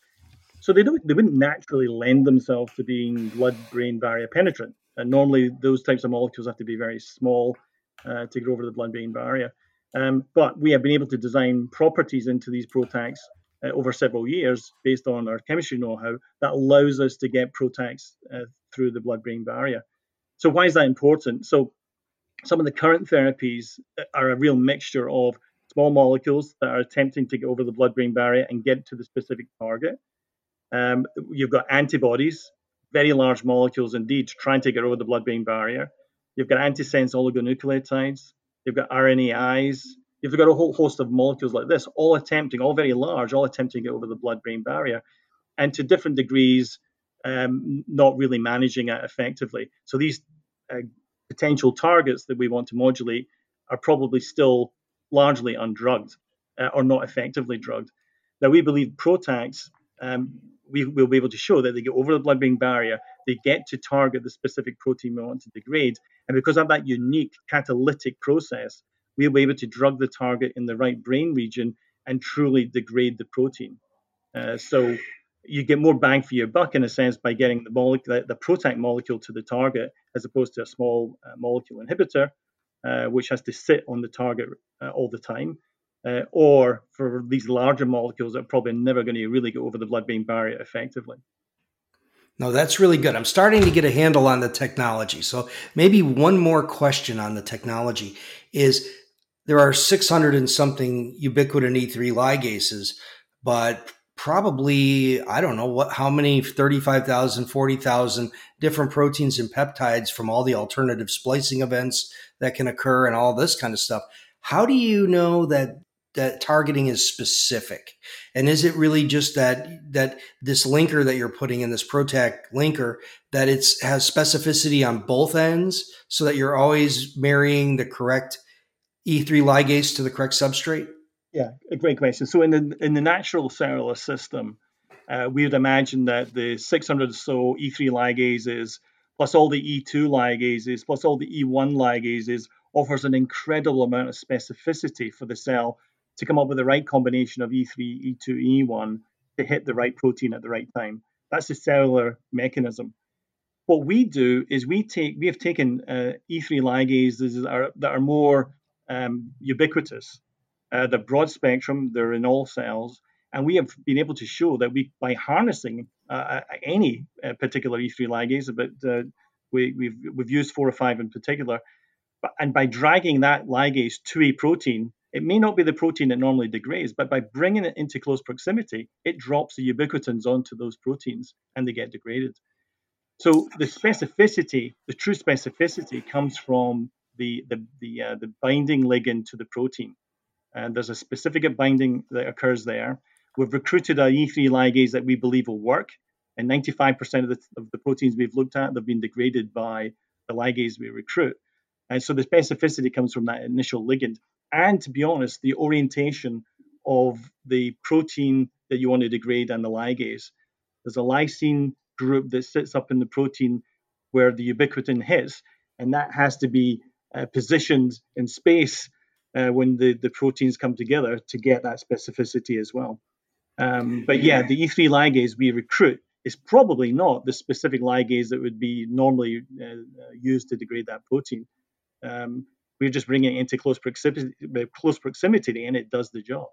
So 0.62 0.74
they 0.74 0.84
don't 0.84 1.06
they 1.08 1.14
wouldn't 1.14 1.34
naturally 1.34 1.88
lend 1.88 2.26
themselves 2.26 2.74
to 2.76 2.84
being 2.84 3.30
blood-brain 3.30 4.00
barrier 4.00 4.28
penetrant. 4.28 4.76
And 4.98 5.10
normally 5.10 5.50
those 5.62 5.84
types 5.84 6.04
of 6.04 6.12
molecules 6.12 6.48
have 6.48 6.58
to 6.58 6.66
be 6.66 6.76
very 6.76 7.00
small 7.00 7.58
uh, 8.06 8.26
to 8.26 8.40
get 8.40 8.50
over 8.50 8.66
the 8.66 8.72
blood-brain 8.72 9.14
barrier. 9.14 9.54
Um, 9.96 10.26
but 10.36 10.60
we 10.60 10.72
have 10.72 10.84
been 10.84 10.92
able 10.92 11.08
to 11.08 11.18
design 11.18 11.70
properties 11.72 12.28
into 12.28 12.52
these 12.52 12.68
PROTACs 12.68 13.20
uh, 13.64 13.70
over 13.70 13.92
several 13.92 14.28
years 14.28 14.72
based 14.84 15.08
on 15.08 15.28
our 15.28 15.40
chemistry 15.40 15.78
know-how 15.78 16.18
that 16.42 16.52
allows 16.52 17.00
us 17.00 17.18
to 17.18 17.30
get 17.30 17.54
PROTACs 17.54 18.12
uh, 18.34 18.46
through 18.74 18.92
the 18.92 19.02
blood-brain 19.02 19.44
barrier. 19.44 19.82
So 20.38 20.50
why 20.50 20.66
is 20.66 20.76
that 20.76 20.86
important? 20.86 21.46
So 21.46 21.74
some 22.46 22.60
of 22.60 22.66
the 22.66 22.72
current 22.72 23.10
therapies 23.10 23.80
are 24.14 24.32
a 24.32 24.36
real 24.36 24.56
mixture 24.56 25.10
of 25.10 25.36
small 25.74 25.92
molecules 25.92 26.56
that 26.62 26.70
are 26.70 26.80
attempting 26.80 27.28
to 27.28 27.38
get 27.38 27.48
over 27.48 27.64
the 27.64 27.72
blood 27.72 27.94
brain 27.94 28.14
barrier 28.14 28.46
and 28.50 28.64
get 28.64 28.86
to 28.88 28.96
the 28.96 29.04
specific 29.04 29.48
target. 29.60 30.00
Um, 30.72 31.06
you've 31.32 31.50
got 31.50 31.66
antibodies, 31.70 32.52
very 32.92 33.14
large 33.14 33.44
molecules 33.44 33.94
indeed, 33.94 34.28
trying 34.28 34.62
to 34.62 34.72
get 34.72 34.84
over 34.84 34.96
the 34.96 35.06
blood 35.06 35.26
brain 35.26 35.44
barrier. 35.44 35.92
You've 36.36 36.48
got 36.48 36.60
antisense 36.60 37.14
oligonucleotides, 37.14 38.34
you've 38.66 38.76
got 38.76 38.90
RNAs, 38.90 39.84
you've 40.22 40.38
got 40.38 40.48
a 40.48 40.54
whole 40.54 40.74
host 40.74 41.00
of 41.00 41.12
molecules 41.12 41.54
like 41.54 41.68
this, 41.68 41.88
all 41.96 42.16
attempting, 42.16 42.62
all 42.62 42.74
very 42.74 42.94
large, 42.94 43.34
all 43.34 43.46
attempting 43.46 43.84
to 43.84 43.90
get 43.90 43.96
over 43.96 44.08
the 44.08 44.16
blood 44.16 44.42
brain 44.42 44.64
barrier. 44.64 45.04
And 45.58 45.74
to 45.74 45.84
different 45.84 46.18
degrees, 46.18 46.80
um, 47.26 47.84
not 47.88 48.18
really 48.18 48.40
managing 48.40 48.90
it 48.90 49.04
effectively. 49.04 49.70
So 49.86 49.98
these 49.98 50.22
uh, 50.72 50.78
potential 51.30 51.72
targets 51.72 52.26
that 52.26 52.38
we 52.38 52.48
want 52.48 52.68
to 52.68 52.76
modulate 52.76 53.28
are 53.70 53.78
probably 53.78 54.20
still 54.20 54.74
largely 55.12 55.56
undrugged 55.56 56.16
uh, 56.60 56.70
or 56.74 56.84
not 56.84 57.04
effectively 57.04 57.58
drugged. 57.58 57.92
Now, 58.42 58.50
we 58.50 58.62
believe 58.62 58.94
PROTACs, 58.98 59.70
um, 60.02 60.40
we 60.70 60.86
will 60.86 61.08
be 61.08 61.18
able 61.18 61.30
to 61.30 61.38
show 61.38 61.62
that 61.62 61.74
they 61.74 61.82
get 61.82 61.94
over 61.94 62.14
the 62.14 62.20
blood 62.20 62.40
brain 62.40 62.58
barrier, 62.58 63.00
they 63.28 63.38
get 63.44 63.68
to 63.68 63.78
target 63.78 64.24
the 64.24 64.30
specific 64.30 64.80
protein 64.80 65.16
we 65.16 65.24
want 65.24 65.42
to 65.42 65.50
degrade. 65.50 65.98
And 66.28 66.36
because 66.36 66.58
of 66.58 66.68
that 66.70 66.88
unique 66.88 67.34
catalytic 67.50 68.20
process, 68.22 68.84
we'll 69.18 69.32
be 69.32 69.42
able 69.42 69.56
to 69.56 69.68
drug 69.68 70.00
the 70.00 70.08
target 70.08 70.54
in 70.56 70.66
the 70.66 70.78
right 70.78 71.02
brain 71.02 71.34
region 71.34 71.76
and 72.06 72.22
truly 72.22 72.66
degrade 72.66 73.18
the 73.18 73.26
protein. 73.26 73.78
Uh, 74.34 74.58
so 74.58 74.98
you 75.50 75.64
get 75.64 75.80
more 75.80 75.94
bang 75.94 76.22
for 76.22 76.36
your 76.36 76.48
buck 76.48 76.76
in 76.76 76.84
a 76.84 76.90
sense 76.90 77.18
by 77.18 77.34
getting 77.34 77.64
the 77.64 77.72
molecule, 77.72 78.22
the, 78.28 78.36
PROTAC 78.36 78.78
molecule 78.78 79.20
to 79.20 79.32
the 79.32 79.42
target, 79.42 79.92
as 80.16 80.26
opposed 80.26 80.54
to 80.54 80.62
a 80.62 80.66
small 80.66 81.18
uh, 81.26 81.36
molecule 81.38 81.84
inhibitor, 81.84 82.30
uh, 82.88 83.06
which 83.06 83.30
has 83.30 83.42
to 83.42 83.52
sit 83.52 83.84
on 83.88 84.02
the 84.02 84.08
target 84.08 84.50
uh, 84.82 84.90
all 84.90 85.10
the 85.10 85.20
time. 85.20 85.58
Uh, 86.08 86.22
or 86.32 86.84
for 86.94 87.26
these 87.28 87.50
larger 87.50 87.86
molecules 87.86 88.32
that 88.32 88.40
are 88.40 88.44
probably 88.44 88.72
never 88.72 89.04
going 89.04 89.16
to 89.16 89.28
really 89.28 89.52
go 89.52 89.66
over 89.66 89.78
the 89.78 89.86
blood-brain 89.86 90.24
barrier 90.24 90.58
effectively. 90.62 91.18
No, 92.38 92.54
that's 92.54 92.80
really 92.80 92.98
good. 92.98 93.18
I'm 93.18 93.26
starting 93.26 93.64
to 93.64 93.72
get 93.72 93.84
a 93.84 93.92
handle 93.92 94.26
on 94.26 94.40
the 94.40 94.48
technology. 94.48 95.22
So 95.22 95.50
maybe 95.76 96.02
one 96.02 96.38
more 96.38 96.64
question 96.64 97.20
on 97.20 97.36
the 97.36 97.42
technology 97.42 98.16
is 98.54 98.88
there 99.46 99.60
are 99.60 99.74
600 99.74 100.36
and 100.36 100.50
something 100.50 101.20
ubiquitin 101.22 101.76
E3 101.76 102.14
ligases, 102.14 102.94
but 103.44 103.92
probably 104.24 105.22
i 105.24 105.40
don't 105.40 105.56
know 105.56 105.66
what 105.66 105.94
how 105.94 106.10
many 106.10 106.42
35,000 106.42 107.46
40,000 107.46 108.32
different 108.60 108.92
proteins 108.92 109.40
and 109.40 109.50
peptides 109.54 110.12
from 110.12 110.30
all 110.30 110.44
the 110.44 110.56
alternative 110.56 111.10
splicing 111.10 111.62
events 111.62 112.14
that 112.40 112.56
can 112.56 112.68
occur 112.68 113.08
and 113.08 113.16
all 113.16 113.34
this 113.34 113.56
kind 113.56 113.74
of 113.74 113.80
stuff. 113.80 114.04
How 114.42 114.66
do 114.66 114.74
you 114.74 115.08
know 115.08 115.46
that 115.48 115.82
that 116.16 116.42
targeting 116.42 116.88
is 116.88 117.08
specific? 117.08 117.92
And 118.34 118.50
is 118.50 118.66
it 118.66 118.76
really 118.76 119.06
just 119.06 119.36
that 119.36 119.68
that 119.92 120.20
this 120.42 120.66
linker 120.66 121.06
that 121.06 121.16
you're 121.16 121.30
putting 121.30 121.62
in 121.62 121.70
this 121.70 121.88
protac 121.88 122.40
linker 122.54 122.96
that 123.32 123.48
it's 123.48 123.82
has 123.82 124.10
specificity 124.10 124.88
on 124.88 125.00
both 125.00 125.36
ends 125.36 125.86
so 126.08 126.26
that 126.26 126.36
you're 126.36 126.58
always 126.58 127.16
marrying 127.16 127.78
the 127.78 127.86
correct 127.86 128.40
e3 129.08 129.26
ligase 129.44 129.96
to 129.96 130.04
the 130.04 130.10
correct 130.10 130.34
substrate 130.34 130.88
yeah, 131.32 131.52
a 131.72 131.76
great 131.76 131.98
question. 131.98 132.26
So 132.28 132.42
in 132.42 132.50
the 132.50 132.78
in 132.80 132.94
the 132.94 133.02
natural 133.02 133.50
cellular 133.50 133.96
system, 133.96 134.58
uh, 135.08 135.30
we 135.32 135.44
would 135.44 135.54
imagine 135.54 136.06
that 136.06 136.34
the 136.34 136.58
600 136.58 137.10
or 137.10 137.14
so 137.14 137.56
E3 137.60 137.90
ligases, 137.90 138.80
plus 139.18 139.36
all 139.36 139.50
the 139.50 139.62
E2 139.62 140.08
ligases, 140.08 140.86
plus 140.86 141.06
all 141.06 141.18
the 141.18 141.44
E1 141.44 141.76
ligases, 141.76 142.48
offers 142.74 143.06
an 143.06 143.14
incredible 143.14 143.84
amount 143.84 144.10
of 144.10 144.16
specificity 144.16 145.14
for 145.14 145.26
the 145.26 145.36
cell 145.36 145.78
to 146.18 146.26
come 146.26 146.40
up 146.40 146.48
with 146.48 146.58
the 146.58 146.66
right 146.66 146.86
combination 146.86 147.44
of 147.44 147.52
E3, 147.52 147.78
E2, 147.78 148.66
E1 148.66 149.00
to 149.38 149.44
hit 149.44 149.66
the 149.66 149.74
right 149.74 149.96
protein 149.96 150.34
at 150.34 150.42
the 150.42 150.50
right 150.50 150.68
time. 150.76 151.02
That's 151.32 151.48
the 151.48 151.56
cellular 151.56 152.18
mechanism. 152.32 152.94
What 153.68 153.86
we 153.86 154.04
do 154.04 154.46
is 154.50 154.66
we 154.66 154.82
take 154.82 155.16
we 155.20 155.28
have 155.28 155.38
taken 155.38 155.82
uh, 155.88 156.14
E3 156.30 156.62
ligases 156.62 157.44
that 157.44 157.50
are, 157.50 157.72
that 157.76 157.92
are 157.92 158.00
more 158.00 158.52
um, 158.90 159.32
ubiquitous 159.40 160.20
uh, 160.72 160.88
the 160.88 160.98
broad 160.98 161.30
spectrum, 161.30 161.92
they're 161.94 162.14
in 162.14 162.26
all 162.26 162.46
cells. 162.46 163.02
And 163.32 163.46
we 163.46 163.56
have 163.56 163.70
been 163.86 164.00
able 164.00 164.16
to 164.16 164.26
show 164.26 164.58
that 164.58 164.74
we, 164.74 164.92
by 165.00 165.14
harnessing 165.14 165.88
uh, 166.10 166.14
uh 166.14 166.42
any 166.64 167.06
uh, 167.24 167.34
particular 167.40 167.80
E3 167.80 168.08
ligase, 168.08 168.50
but 168.56 168.90
uh, 168.90 169.04
we, 169.52 169.74
we've, 169.78 169.98
we've 170.16 170.32
used 170.32 170.54
four 170.54 170.68
or 170.68 170.72
five 170.72 171.00
in 171.00 171.10
particular, 171.10 171.60
but, 172.22 172.32
and 172.40 172.54
by 172.54 172.66
dragging 172.66 173.22
that 173.22 173.46
ligase 173.46 174.02
to 174.06 174.22
a 174.24 174.32
protein, 174.32 174.92
it 175.12 175.24
may 175.24 175.40
not 175.40 175.56
be 175.56 175.64
the 175.64 175.74
protein 175.74 176.10
that 176.10 176.20
normally 176.20 176.48
degrades, 176.48 176.94
but 176.94 177.10
by 177.10 177.20
bringing 177.20 177.66
it 177.66 177.74
into 177.78 178.00
close 178.00 178.22
proximity, 178.22 178.90
it 179.06 179.18
drops 179.18 179.56
the 179.56 179.74
ubiquitins 179.74 180.26
onto 180.26 180.56
those 180.56 180.78
proteins 180.78 181.34
and 181.56 181.68
they 181.68 181.72
get 181.72 181.92
degraded. 181.92 182.36
So 183.20 183.50
the 183.58 183.66
specificity, 183.66 184.76
the 184.88 184.94
true 184.94 185.16
specificity, 185.16 186.08
comes 186.08 186.38
from 186.38 186.92
the 187.18 187.44
the 187.50 187.66
the, 187.82 188.02
uh, 188.02 188.16
the 188.16 188.32
binding 188.42 188.84
ligand 188.84 189.26
to 189.32 189.38
the 189.38 189.46
protein 189.46 189.96
and 190.54 190.76
there's 190.76 190.90
a 190.90 190.96
specific 190.96 191.56
binding 191.56 192.04
that 192.12 192.28
occurs 192.28 192.66
there. 192.66 193.00
We've 193.38 193.54
recruited 193.54 194.00
a 194.00 194.10
E3 194.10 194.50
ligase 194.50 194.92
that 194.92 195.06
we 195.06 195.16
believe 195.16 195.48
will 195.48 195.60
work, 195.60 195.90
and 196.38 196.50
95% 196.50 197.24
of 197.24 197.30
the, 197.30 197.38
of 197.58 197.72
the 197.72 197.78
proteins 197.78 198.16
we've 198.16 198.36
looked 198.36 198.56
at 198.56 198.76
have 198.76 198.86
been 198.86 199.02
degraded 199.02 199.54
by 199.54 199.92
the 200.28 200.34
ligase 200.34 200.80
we 200.80 200.90
recruit. 200.90 201.38
And 201.90 202.02
so 202.02 202.14
the 202.14 202.24
specificity 202.24 202.94
comes 202.94 203.14
from 203.14 203.26
that 203.26 203.44
initial 203.44 203.86
ligand. 203.86 204.18
And 204.52 204.82
to 204.82 204.90
be 204.90 205.04
honest, 205.04 205.42
the 205.42 205.56
orientation 205.56 206.44
of 206.86 207.20
the 207.46 207.76
protein 207.84 208.50
that 208.70 208.80
you 208.80 208.90
want 208.90 209.02
to 209.02 209.10
degrade 209.10 209.52
and 209.52 209.64
the 209.64 209.70
ligase. 209.70 210.32
There's 210.84 210.98
a 210.98 211.02
lysine 211.02 211.74
group 211.98 212.30
that 212.32 212.46
sits 212.46 212.76
up 212.76 212.92
in 212.92 213.00
the 213.00 213.06
protein 213.06 213.64
where 214.12 214.32
the 214.32 214.54
ubiquitin 214.54 215.04
hits, 215.04 215.44
and 215.78 215.94
that 215.94 216.14
has 216.14 216.38
to 216.38 216.48
be 216.48 216.82
uh, 217.14 217.26
positioned 217.28 217.94
in 218.16 218.28
space 218.28 218.90
uh, 219.36 219.48
when 219.48 219.78
the, 219.78 219.94
the 219.94 220.10
proteins 220.10 220.58
come 220.58 220.76
together 220.76 221.20
to 221.28 221.38
get 221.38 221.64
that 221.64 221.82
specificity 221.82 222.60
as 222.60 222.74
well. 222.74 223.00
Um, 223.58 224.06
but 224.08 224.24
yeah, 224.24 224.42
the 224.42 224.62
E3 224.62 224.90
ligase 224.90 225.38
we 225.38 225.52
recruit 225.52 226.00
is 226.26 226.36
probably 226.36 226.92
not 226.92 227.26
the 227.26 227.34
specific 227.34 227.82
ligase 227.82 228.30
that 228.30 228.42
would 228.42 228.60
be 228.60 228.86
normally 228.90 229.44
uh, 229.62 229.76
used 230.20 230.50
to 230.50 230.56
degrade 230.56 230.88
that 230.88 231.06
protein. 231.06 231.46
Um, 232.04 232.46
we're 232.80 232.90
just 232.90 233.08
bringing 233.08 233.36
it 233.36 233.40
into 233.40 233.58
close 233.58 233.78
proximity, 233.78 234.32
close 234.76 234.98
proximity, 234.98 235.66
and 235.66 235.76
it 235.76 235.90
does 235.90 236.10
the 236.12 236.22
job. 236.22 236.48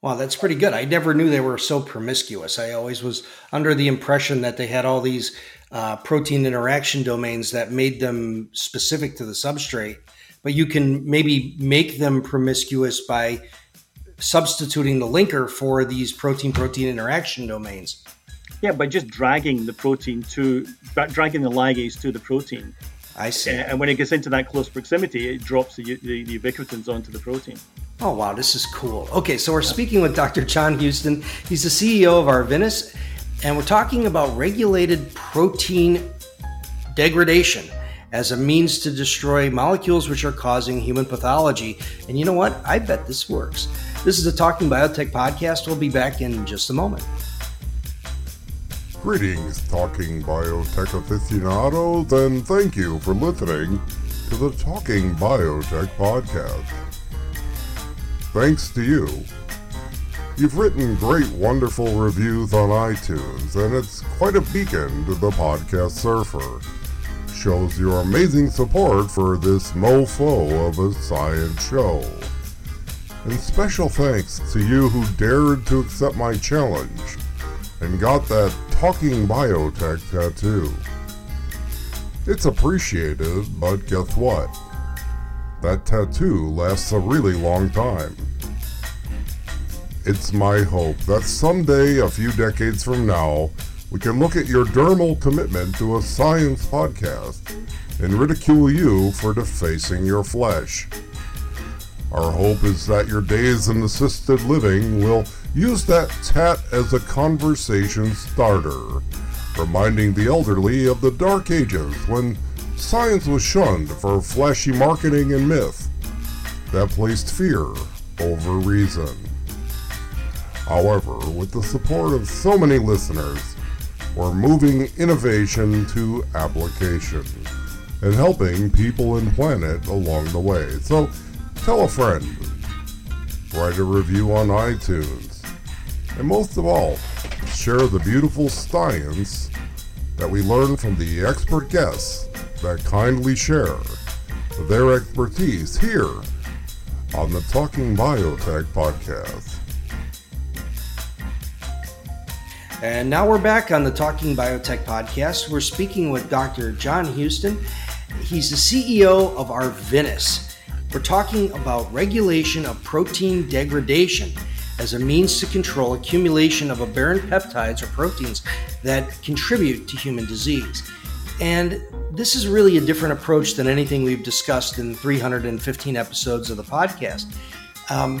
Wow, 0.00 0.16
that's 0.16 0.36
pretty 0.36 0.54
good. 0.54 0.74
I 0.74 0.84
never 0.84 1.14
knew 1.14 1.30
they 1.30 1.40
were 1.40 1.56
so 1.56 1.80
promiscuous. 1.80 2.58
I 2.58 2.72
always 2.72 3.02
was 3.02 3.22
under 3.52 3.74
the 3.74 3.88
impression 3.88 4.42
that 4.42 4.58
they 4.58 4.66
had 4.66 4.84
all 4.84 5.00
these 5.00 5.34
uh, 5.72 5.96
protein 5.96 6.44
interaction 6.44 7.02
domains 7.02 7.52
that 7.52 7.72
made 7.72 8.00
them 8.00 8.50
specific 8.52 9.16
to 9.16 9.24
the 9.24 9.32
substrate 9.32 9.96
but 10.44 10.52
you 10.54 10.66
can 10.66 11.08
maybe 11.08 11.56
make 11.58 11.98
them 11.98 12.22
promiscuous 12.22 13.00
by 13.00 13.40
substituting 14.18 15.00
the 15.00 15.06
linker 15.06 15.50
for 15.50 15.84
these 15.84 16.12
protein 16.12 16.52
protein 16.52 16.86
interaction 16.86 17.48
domains. 17.48 18.04
Yeah, 18.62 18.72
by 18.72 18.86
just 18.86 19.08
dragging 19.08 19.66
the 19.66 19.72
protein 19.72 20.22
to 20.34 20.66
dragging 21.08 21.42
the 21.42 21.50
ligase 21.50 22.00
to 22.02 22.12
the 22.12 22.20
protein. 22.20 22.74
I 23.16 23.30
see. 23.30 23.50
And 23.50 23.80
when 23.80 23.88
it 23.88 23.94
gets 23.94 24.12
into 24.12 24.28
that 24.30 24.48
close 24.48 24.68
proximity, 24.68 25.30
it 25.30 25.42
drops 25.42 25.76
the, 25.76 25.96
the, 25.96 26.24
the 26.24 26.38
ubiquitins 26.38 26.92
onto 26.92 27.10
the 27.10 27.18
protein. 27.18 27.58
Oh, 28.00 28.14
wow, 28.14 28.32
this 28.32 28.54
is 28.54 28.66
cool. 28.66 29.08
Okay, 29.12 29.38
so 29.38 29.52
we're 29.52 29.62
speaking 29.62 30.02
with 30.02 30.16
Dr. 30.16 30.44
John 30.44 30.78
Houston. 30.78 31.22
He's 31.48 31.62
the 31.62 31.68
CEO 31.68 32.20
of 32.20 32.26
Arvinas, 32.26 32.94
and 33.44 33.56
we're 33.56 33.64
talking 33.64 34.06
about 34.06 34.36
regulated 34.36 35.14
protein 35.14 36.10
degradation 36.96 37.68
as 38.14 38.30
a 38.30 38.36
means 38.36 38.78
to 38.78 38.92
destroy 38.92 39.50
molecules 39.50 40.08
which 40.08 40.24
are 40.24 40.30
causing 40.30 40.80
human 40.80 41.04
pathology. 41.04 41.76
And 42.08 42.16
you 42.16 42.24
know 42.24 42.32
what? 42.32 42.56
I 42.64 42.78
bet 42.78 43.08
this 43.08 43.28
works. 43.28 43.66
This 44.04 44.18
is 44.18 44.24
the 44.24 44.30
Talking 44.30 44.70
Biotech 44.70 45.10
podcast. 45.10 45.66
We'll 45.66 45.74
be 45.74 45.90
back 45.90 46.20
in 46.20 46.46
just 46.46 46.70
a 46.70 46.72
moment. 46.72 47.04
Greetings, 49.02 49.68
Talking 49.68 50.22
Biotech 50.22 50.96
aficionados, 50.96 52.12
and 52.12 52.46
thank 52.46 52.76
you 52.76 53.00
for 53.00 53.14
listening 53.14 53.82
to 54.28 54.36
the 54.36 54.50
Talking 54.52 55.12
Biotech 55.16 55.88
podcast. 55.96 56.64
Thanks 58.32 58.70
to 58.74 58.84
you. 58.84 59.08
You've 60.36 60.56
written 60.56 60.94
great, 60.96 61.28
wonderful 61.32 61.92
reviews 61.98 62.54
on 62.54 62.68
iTunes, 62.68 63.56
and 63.56 63.74
it's 63.74 64.02
quite 64.18 64.36
a 64.36 64.40
beacon 64.40 65.04
to 65.06 65.16
the 65.16 65.30
podcast 65.30 65.90
surfer. 65.90 66.60
Shows 67.44 67.78
your 67.78 68.00
amazing 68.00 68.48
support 68.48 69.10
for 69.10 69.36
this 69.36 69.72
mofo 69.72 70.66
of 70.66 70.78
a 70.78 70.94
science 70.94 71.68
show. 71.68 72.02
And 73.26 73.38
special 73.38 73.90
thanks 73.90 74.40
to 74.54 74.60
you 74.60 74.88
who 74.88 75.04
dared 75.16 75.66
to 75.66 75.80
accept 75.80 76.16
my 76.16 76.38
challenge 76.38 77.18
and 77.82 78.00
got 78.00 78.26
that 78.28 78.50
Talking 78.70 79.28
Biotech 79.28 80.10
tattoo. 80.10 80.72
It's 82.26 82.46
appreciated, 82.46 83.60
but 83.60 83.86
guess 83.88 84.16
what? 84.16 84.48
That 85.60 85.84
tattoo 85.84 86.48
lasts 86.48 86.92
a 86.92 86.98
really 86.98 87.34
long 87.34 87.68
time. 87.68 88.16
It's 90.06 90.32
my 90.32 90.62
hope 90.62 90.96
that 91.00 91.24
someday, 91.24 91.98
a 91.98 92.08
few 92.08 92.32
decades 92.32 92.82
from 92.82 93.06
now, 93.06 93.50
we 93.94 94.00
can 94.00 94.18
look 94.18 94.34
at 94.34 94.46
your 94.48 94.64
dermal 94.64 95.20
commitment 95.20 95.72
to 95.78 95.98
a 95.98 96.02
science 96.02 96.66
podcast 96.66 97.54
and 98.02 98.12
ridicule 98.12 98.68
you 98.68 99.12
for 99.12 99.32
defacing 99.32 100.04
your 100.04 100.24
flesh. 100.24 100.88
Our 102.10 102.32
hope 102.32 102.64
is 102.64 102.88
that 102.88 103.06
your 103.06 103.20
days 103.20 103.68
in 103.68 103.84
assisted 103.84 104.42
living 104.42 104.98
will 104.98 105.24
use 105.54 105.84
that 105.84 106.10
tat 106.24 106.58
as 106.72 106.92
a 106.92 106.98
conversation 106.98 108.12
starter 108.16 109.00
reminding 109.56 110.12
the 110.12 110.26
elderly 110.26 110.88
of 110.88 111.00
the 111.00 111.12
dark 111.12 111.52
ages 111.52 111.94
when 112.08 112.36
science 112.76 113.28
was 113.28 113.44
shunned 113.44 113.88
for 113.88 114.20
flashy 114.20 114.72
marketing 114.72 115.34
and 115.34 115.48
myth 115.48 115.88
that 116.72 116.88
placed 116.88 117.32
fear 117.32 117.64
over 118.18 118.54
reason. 118.54 119.16
However, 120.66 121.16
with 121.30 121.52
the 121.52 121.62
support 121.62 122.14
of 122.14 122.26
so 122.26 122.58
many 122.58 122.78
listeners, 122.78 123.53
we're 124.16 124.32
moving 124.32 124.88
innovation 124.96 125.86
to 125.86 126.24
application 126.34 127.24
and 128.02 128.14
helping 128.14 128.70
people 128.70 129.16
and 129.16 129.32
planet 129.34 129.86
along 129.86 130.26
the 130.26 130.38
way. 130.38 130.70
So 130.80 131.10
tell 131.64 131.82
a 131.82 131.88
friend, 131.88 132.24
write 133.54 133.78
a 133.78 133.84
review 133.84 134.32
on 134.32 134.48
iTunes, 134.48 135.44
and 136.18 136.28
most 136.28 136.56
of 136.56 136.66
all, 136.66 136.96
share 137.54 137.86
the 137.86 138.00
beautiful 138.04 138.48
science 138.48 139.50
that 140.16 140.30
we 140.30 140.42
learn 140.42 140.76
from 140.76 140.96
the 140.96 141.24
expert 141.24 141.68
guests 141.70 142.28
that 142.62 142.84
kindly 142.84 143.34
share 143.34 143.76
their 144.68 144.92
expertise 144.92 145.76
here 145.76 146.10
on 147.16 147.32
the 147.32 147.44
Talking 147.50 147.96
Biotech 147.96 148.64
podcast. 148.66 149.63
And 152.82 153.08
now 153.08 153.26
we're 153.28 153.38
back 153.38 153.70
on 153.70 153.84
the 153.84 153.90
Talking 153.90 154.34
Biotech 154.34 154.84
podcast. 154.84 155.48
We're 155.48 155.60
speaking 155.60 156.10
with 156.10 156.28
Dr. 156.28 156.72
John 156.72 157.06
Houston. 157.14 157.58
He's 158.20 158.50
the 158.50 158.56
CEO 158.56 159.34
of 159.36 159.48
Arvinas. 159.48 160.54
We're 160.92 161.00
talking 161.00 161.50
about 161.52 161.90
regulation 161.92 162.66
of 162.66 162.82
protein 162.82 163.48
degradation 163.48 164.32
as 164.78 164.94
a 164.94 164.98
means 164.98 165.40
to 165.40 165.46
control 165.46 165.94
accumulation 165.94 166.70
of 166.70 166.80
aberrant 166.80 167.22
peptides 167.22 167.82
or 167.82 167.86
proteins 167.86 168.42
that 168.82 169.20
contribute 169.22 169.88
to 169.88 169.96
human 169.96 170.26
disease. 170.26 170.82
And 171.40 171.80
this 172.12 172.34
is 172.34 172.46
really 172.46 172.76
a 172.76 172.80
different 172.80 173.12
approach 173.12 173.54
than 173.54 173.66
anything 173.66 174.02
we've 174.02 174.22
discussed 174.22 174.78
in 174.78 174.94
315 174.94 175.96
episodes 175.96 176.50
of 176.50 176.56
the 176.56 176.64
podcast. 176.64 177.34
Um, 177.90 178.20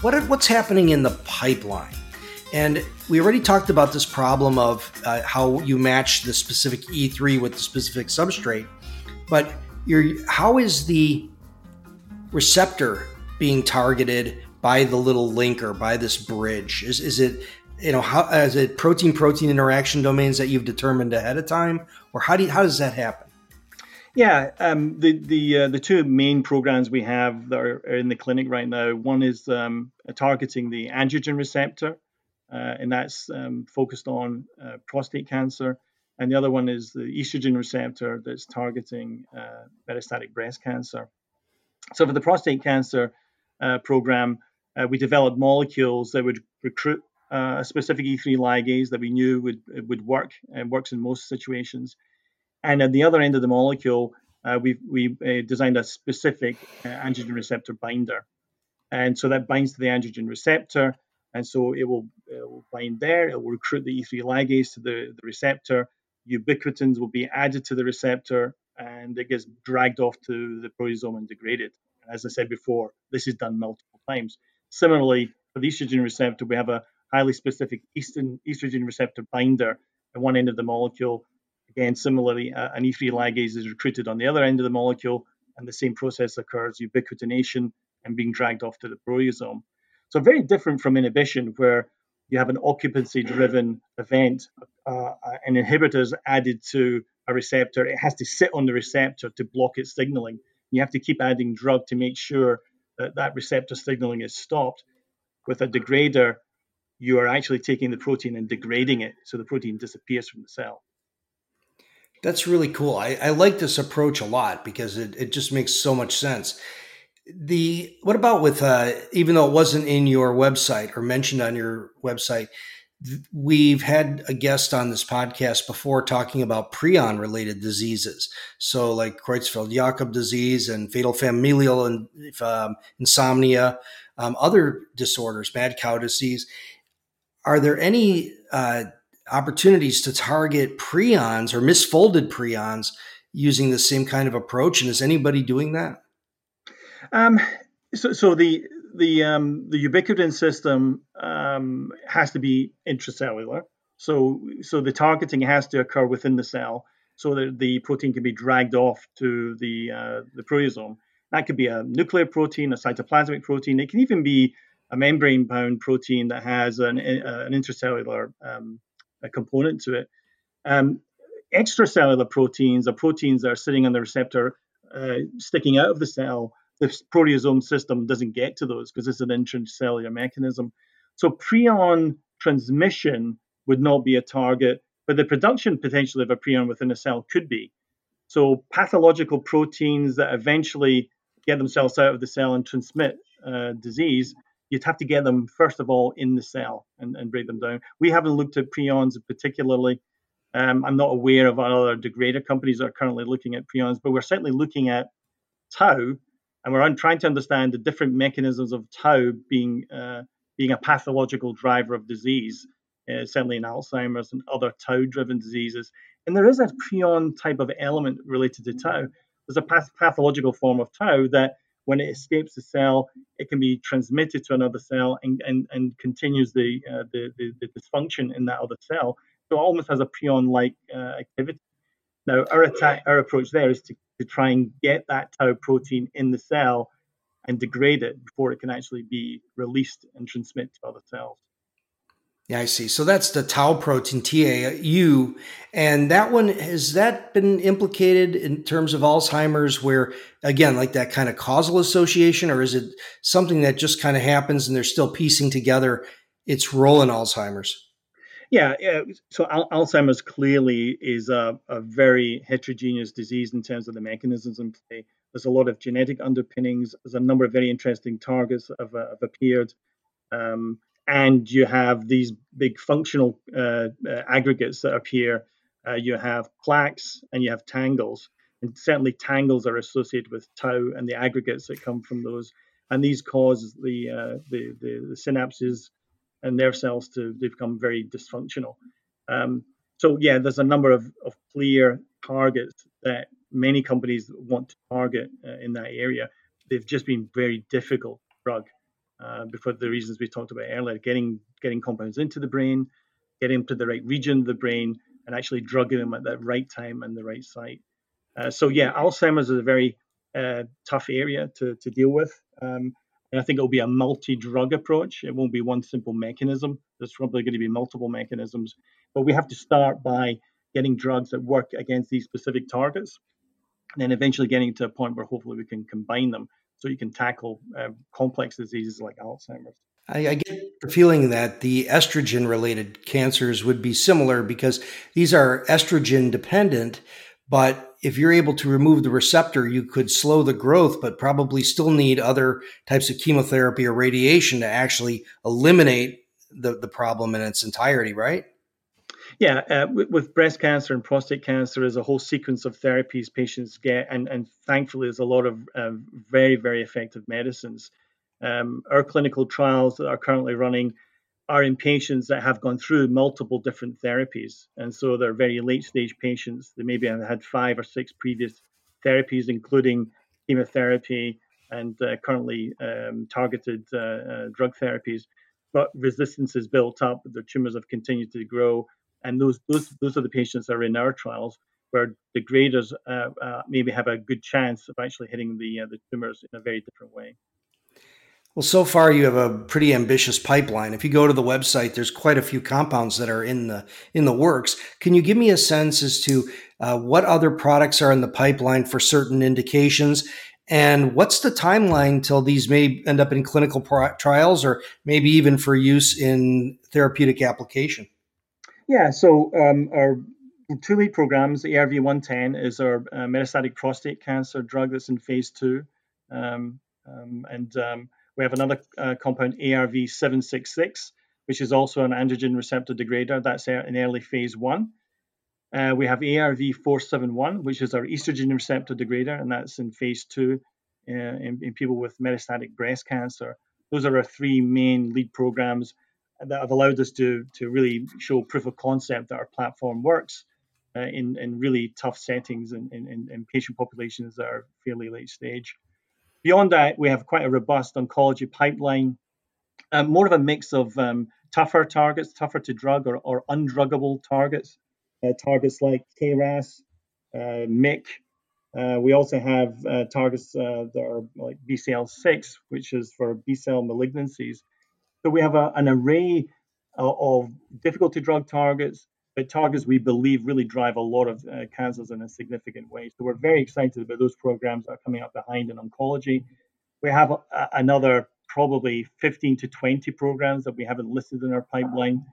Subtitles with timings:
[0.00, 1.94] what what's happening in the pipeline?
[2.52, 7.40] And we already talked about this problem of uh, how you match the specific E3
[7.40, 8.66] with the specific substrate,
[9.28, 9.52] but
[10.28, 11.28] how is the
[12.32, 13.06] receptor
[13.38, 16.82] being targeted by the little linker, by this bridge?
[16.82, 17.46] Is, is it
[17.80, 21.86] you know how is it protein protein interaction domains that you've determined ahead of time,
[22.12, 23.28] or how do you, how does that happen?
[24.14, 28.16] Yeah, um, the the uh, the two main programs we have that are, in the
[28.16, 28.94] clinic right now.
[28.94, 31.96] One is um, targeting the androgen receptor,
[32.52, 35.78] uh, and that's um, focused on uh, prostate cancer.
[36.18, 41.08] And the other one is the estrogen receptor that's targeting uh, metastatic breast cancer.
[41.94, 43.12] So for the prostate cancer
[43.60, 44.38] uh, program,
[44.76, 49.40] uh, we developed molecules that would recruit uh, a specific E3 ligase that we knew
[49.40, 51.96] would would work and works in most situations.
[52.62, 56.56] And at the other end of the molecule, uh, we we uh, designed a specific
[56.84, 58.26] uh, androgen receptor binder,
[58.90, 60.96] and so that binds to the androgen receptor,
[61.34, 63.28] and so it will, it will bind there.
[63.28, 65.88] It will recruit the E3 ligase to the, the receptor.
[66.30, 71.16] Ubiquitins will be added to the receptor, and it gets dragged off to the proteasome
[71.16, 71.72] and degraded.
[72.10, 74.38] As I said before, this is done multiple times.
[74.70, 79.78] Similarly, for the estrogen receptor, we have a highly specific estrogen receptor binder
[80.14, 81.24] at one end of the molecule.
[81.68, 85.66] Again, similarly, an E3 ligase is recruited on the other end of the molecule, and
[85.66, 87.72] the same process occurs ubiquitination
[88.04, 89.62] and being dragged off to the proteasome.
[90.10, 91.88] So, very different from inhibition, where
[92.28, 94.48] you have an occupancy driven event,
[94.86, 95.12] uh,
[95.46, 97.86] an inhibitor is added to a receptor.
[97.86, 100.38] It has to sit on the receptor to block its signaling.
[100.70, 102.60] You have to keep adding drug to make sure
[102.98, 104.84] that that receptor signaling is stopped.
[105.46, 106.36] With a degrader,
[106.98, 110.48] you are actually taking the protein and degrading it so the protein disappears from the
[110.48, 110.82] cell.
[112.22, 112.96] That's really cool.
[112.96, 116.60] I, I like this approach a lot because it, it just makes so much sense.
[117.26, 121.54] The what about with uh, even though it wasn't in your website or mentioned on
[121.54, 122.48] your website,
[123.32, 128.32] we've had a guest on this podcast before talking about prion related diseases.
[128.58, 132.08] So, like Creutzfeldt Jakob disease and fatal familial and
[132.40, 133.78] um, insomnia,
[134.18, 136.46] um, other disorders, mad cow disease
[137.44, 138.84] are there any uh,
[139.30, 142.92] opportunities to target prions or misfolded prions
[143.32, 144.80] using the same kind of approach?
[144.80, 146.02] And is anybody doing that?
[147.12, 147.40] Um,
[147.94, 153.62] so, so the the um, the ubiquitin system um, has to be intracellular.
[153.96, 156.84] So so the targeting has to occur within the cell
[157.16, 160.96] so that the protein can be dragged off to the uh, the proteasome.
[161.32, 163.78] That could be a nuclear protein, a cytoplasmic protein.
[163.78, 164.54] It can even be
[164.90, 168.80] a membrane-bound protein that has an, an intracellular um,
[169.32, 170.08] component to it.
[170.64, 171.00] Um,
[171.54, 174.56] extracellular proteins are proteins that are sitting on the receptor,
[174.92, 176.52] uh, sticking out of the cell.
[176.80, 180.72] The proteasome system doesn't get to those because it's an intracellular mechanism.
[181.16, 186.68] So prion transmission would not be a target, but the production potentially of a prion
[186.68, 187.70] within a cell could be.
[188.28, 191.10] So pathological proteins that eventually
[191.46, 193.16] get themselves out of the cell and transmit
[193.46, 194.34] uh, disease,
[194.70, 197.60] you'd have to get them first of all in the cell and, and break them
[197.60, 197.80] down.
[197.98, 200.00] We haven't looked at prions particularly
[200.54, 204.10] um, I'm not aware of other degrader companies that are currently looking at prions, but
[204.10, 205.08] we're certainly looking at
[205.72, 206.14] tau,
[206.64, 210.22] and we're trying to understand the different mechanisms of tau being uh,
[210.58, 212.66] being a pathological driver of disease,
[213.10, 215.90] uh, certainly in Alzheimer's and other tau-driven diseases.
[216.26, 219.06] And there is a prion type of element related to tau.
[219.48, 221.54] There's a path- pathological form of tau that
[221.86, 225.96] when it escapes the cell, it can be transmitted to another cell and, and, and
[225.96, 229.16] continues the, uh, the, the, the dysfunction in that other cell.
[229.48, 231.58] So it almost has a prion-like uh, activity.
[232.26, 236.10] Now, our attack, our approach there is to, to try and get that tau protein
[236.12, 236.90] in the cell
[237.48, 241.38] and degrade it before it can actually be released and transmit to other cells.
[242.46, 242.88] Yeah, I see.
[242.88, 245.34] So that's the tau protein TAU,
[245.72, 251.12] and that one has that been implicated in terms of Alzheimer's, where again, like that
[251.12, 254.84] kind of causal association, or is it something that just kind of happens and they're
[254.84, 256.04] still piecing together
[256.44, 257.89] its role in Alzheimer's?
[258.50, 259.02] Yeah, yeah.
[259.30, 264.58] So al- Alzheimer's clearly is a, a, very heterogeneous disease in terms of the mechanisms
[264.58, 265.04] in play.
[265.32, 266.96] There's a lot of genetic underpinnings.
[267.04, 269.72] There's a number of very interesting targets that have, uh, have appeared.
[270.32, 275.44] Um, and you have these big functional uh, uh, aggregates that appear.
[275.86, 278.30] Uh, you have plaques and you have tangles.
[278.62, 282.52] And certainly tangles are associated with tau and the aggregates that come from those.
[282.90, 285.90] And these cause the, uh, the, the, the synapses
[286.42, 288.76] and nerve cells to become very dysfunctional.
[289.28, 289.64] Um,
[289.98, 295.30] so yeah, there's a number of, of clear targets that many companies want to target
[295.46, 296.30] uh, in that area.
[296.68, 298.68] They've just been very difficult drug
[299.22, 300.98] uh, for the reasons we talked about earlier.
[300.98, 302.86] Getting getting compounds into the brain,
[303.40, 306.68] getting to the right region of the brain, and actually drugging them at the right
[306.68, 307.80] time and the right site.
[308.36, 309.96] Uh, so yeah, Alzheimer's is a very
[310.34, 312.32] uh, tough area to, to deal with.
[312.62, 312.94] Um,
[313.32, 315.22] and I think it'll be a multi drug approach.
[315.24, 316.78] It won't be one simple mechanism.
[316.98, 318.74] There's probably going to be multiple mechanisms.
[319.14, 320.36] But we have to start by
[320.74, 323.18] getting drugs that work against these specific targets,
[323.94, 326.96] and then eventually getting to a point where hopefully we can combine them so you
[326.96, 329.76] can tackle uh, complex diseases like Alzheimer's.
[330.08, 334.82] I, I, get the feeling that the estrogen related cancers would be similar because
[335.14, 337.00] these are estrogen dependent,
[337.48, 341.62] but if you're able to remove the receptor, you could slow the growth, but probably
[341.62, 347.40] still need other types of chemotherapy or radiation to actually eliminate the, the problem in
[347.40, 348.46] its entirety, right?
[349.38, 353.32] Yeah, uh, with, with, breast cancer and prostate cancer, there's a whole sequence of therapies
[353.32, 355.92] patients get, and, and thankfully, there's a lot of uh,
[356.30, 357.90] very, very effective medicines.
[358.42, 360.94] Um, our clinical trials that are currently running
[361.50, 364.68] are in patients that have gone through multiple different therapies.
[364.76, 366.72] And so they're very late stage patients.
[366.76, 368.62] They maybe have had five or six previous
[369.04, 370.12] therapies, including
[370.46, 371.40] chemotherapy
[371.72, 375.22] and uh, currently um, targeted uh, uh, drug therapies.
[375.72, 378.86] But resistance is built up, their tumors have continued to grow.
[379.24, 381.58] And those, those, those are the patients that are in our trials
[381.90, 385.98] where degraders uh, uh, maybe have a good chance of actually hitting the, uh, the
[386.12, 387.34] tumors in a very different way.
[388.56, 390.92] Well, so far you have a pretty ambitious pipeline.
[390.92, 393.86] If you go to the website, there's quite a few compounds that are in the
[394.12, 394.76] in the works.
[394.98, 398.28] Can you give me a sense as to uh, what other products are in the
[398.28, 400.28] pipeline for certain indications,
[400.66, 405.30] and what's the timeline till these may end up in clinical pro- trials, or maybe
[405.30, 408.08] even for use in therapeutic application?
[408.88, 410.20] Yeah, so um, our
[410.80, 415.50] two lead programs, the ARV-110 is our uh, metastatic prostate cancer drug that's in phase
[415.50, 415.84] two,
[416.30, 418.08] um, um, and um,
[418.40, 421.12] we have another uh, compound, ARV766,
[421.44, 423.42] which is also an androgen receptor degrader.
[423.42, 424.92] That's in early phase one.
[425.74, 430.58] Uh, we have ARV471, which is our estrogen receptor degrader, and that's in phase two
[431.06, 433.58] uh, in, in, people with metastatic breast cancer.
[433.90, 435.92] Those are our three main lead programs
[436.40, 440.46] that have allowed us to, to really show proof of concept that our platform works
[440.96, 445.10] uh, in, in really tough settings and in, in, in patient populations that are fairly
[445.10, 445.76] late stage.
[446.42, 449.18] Beyond that, we have quite a robust oncology pipeline,
[449.92, 454.22] uh, more of a mix of um, tougher targets, tougher to drug or, or undruggable
[454.26, 454.78] targets,
[455.22, 456.80] uh, targets like KRAS,
[457.34, 457.66] uh.
[458.72, 463.54] Uh, we also have uh, targets uh, that are like BCL6, which is for B
[463.54, 464.58] cell malignancies.
[465.22, 466.46] So we have a, an array
[466.96, 467.50] of, of
[467.82, 472.10] difficult to drug targets, but targets we believe really drive a lot of uh, cancers
[472.10, 473.10] in a significant way.
[473.16, 476.44] So we're very excited about those programs that are coming up behind in oncology.
[477.02, 481.62] We have a, another probably 15 to 20 programs that we haven't listed in our
[481.62, 482.24] pipeline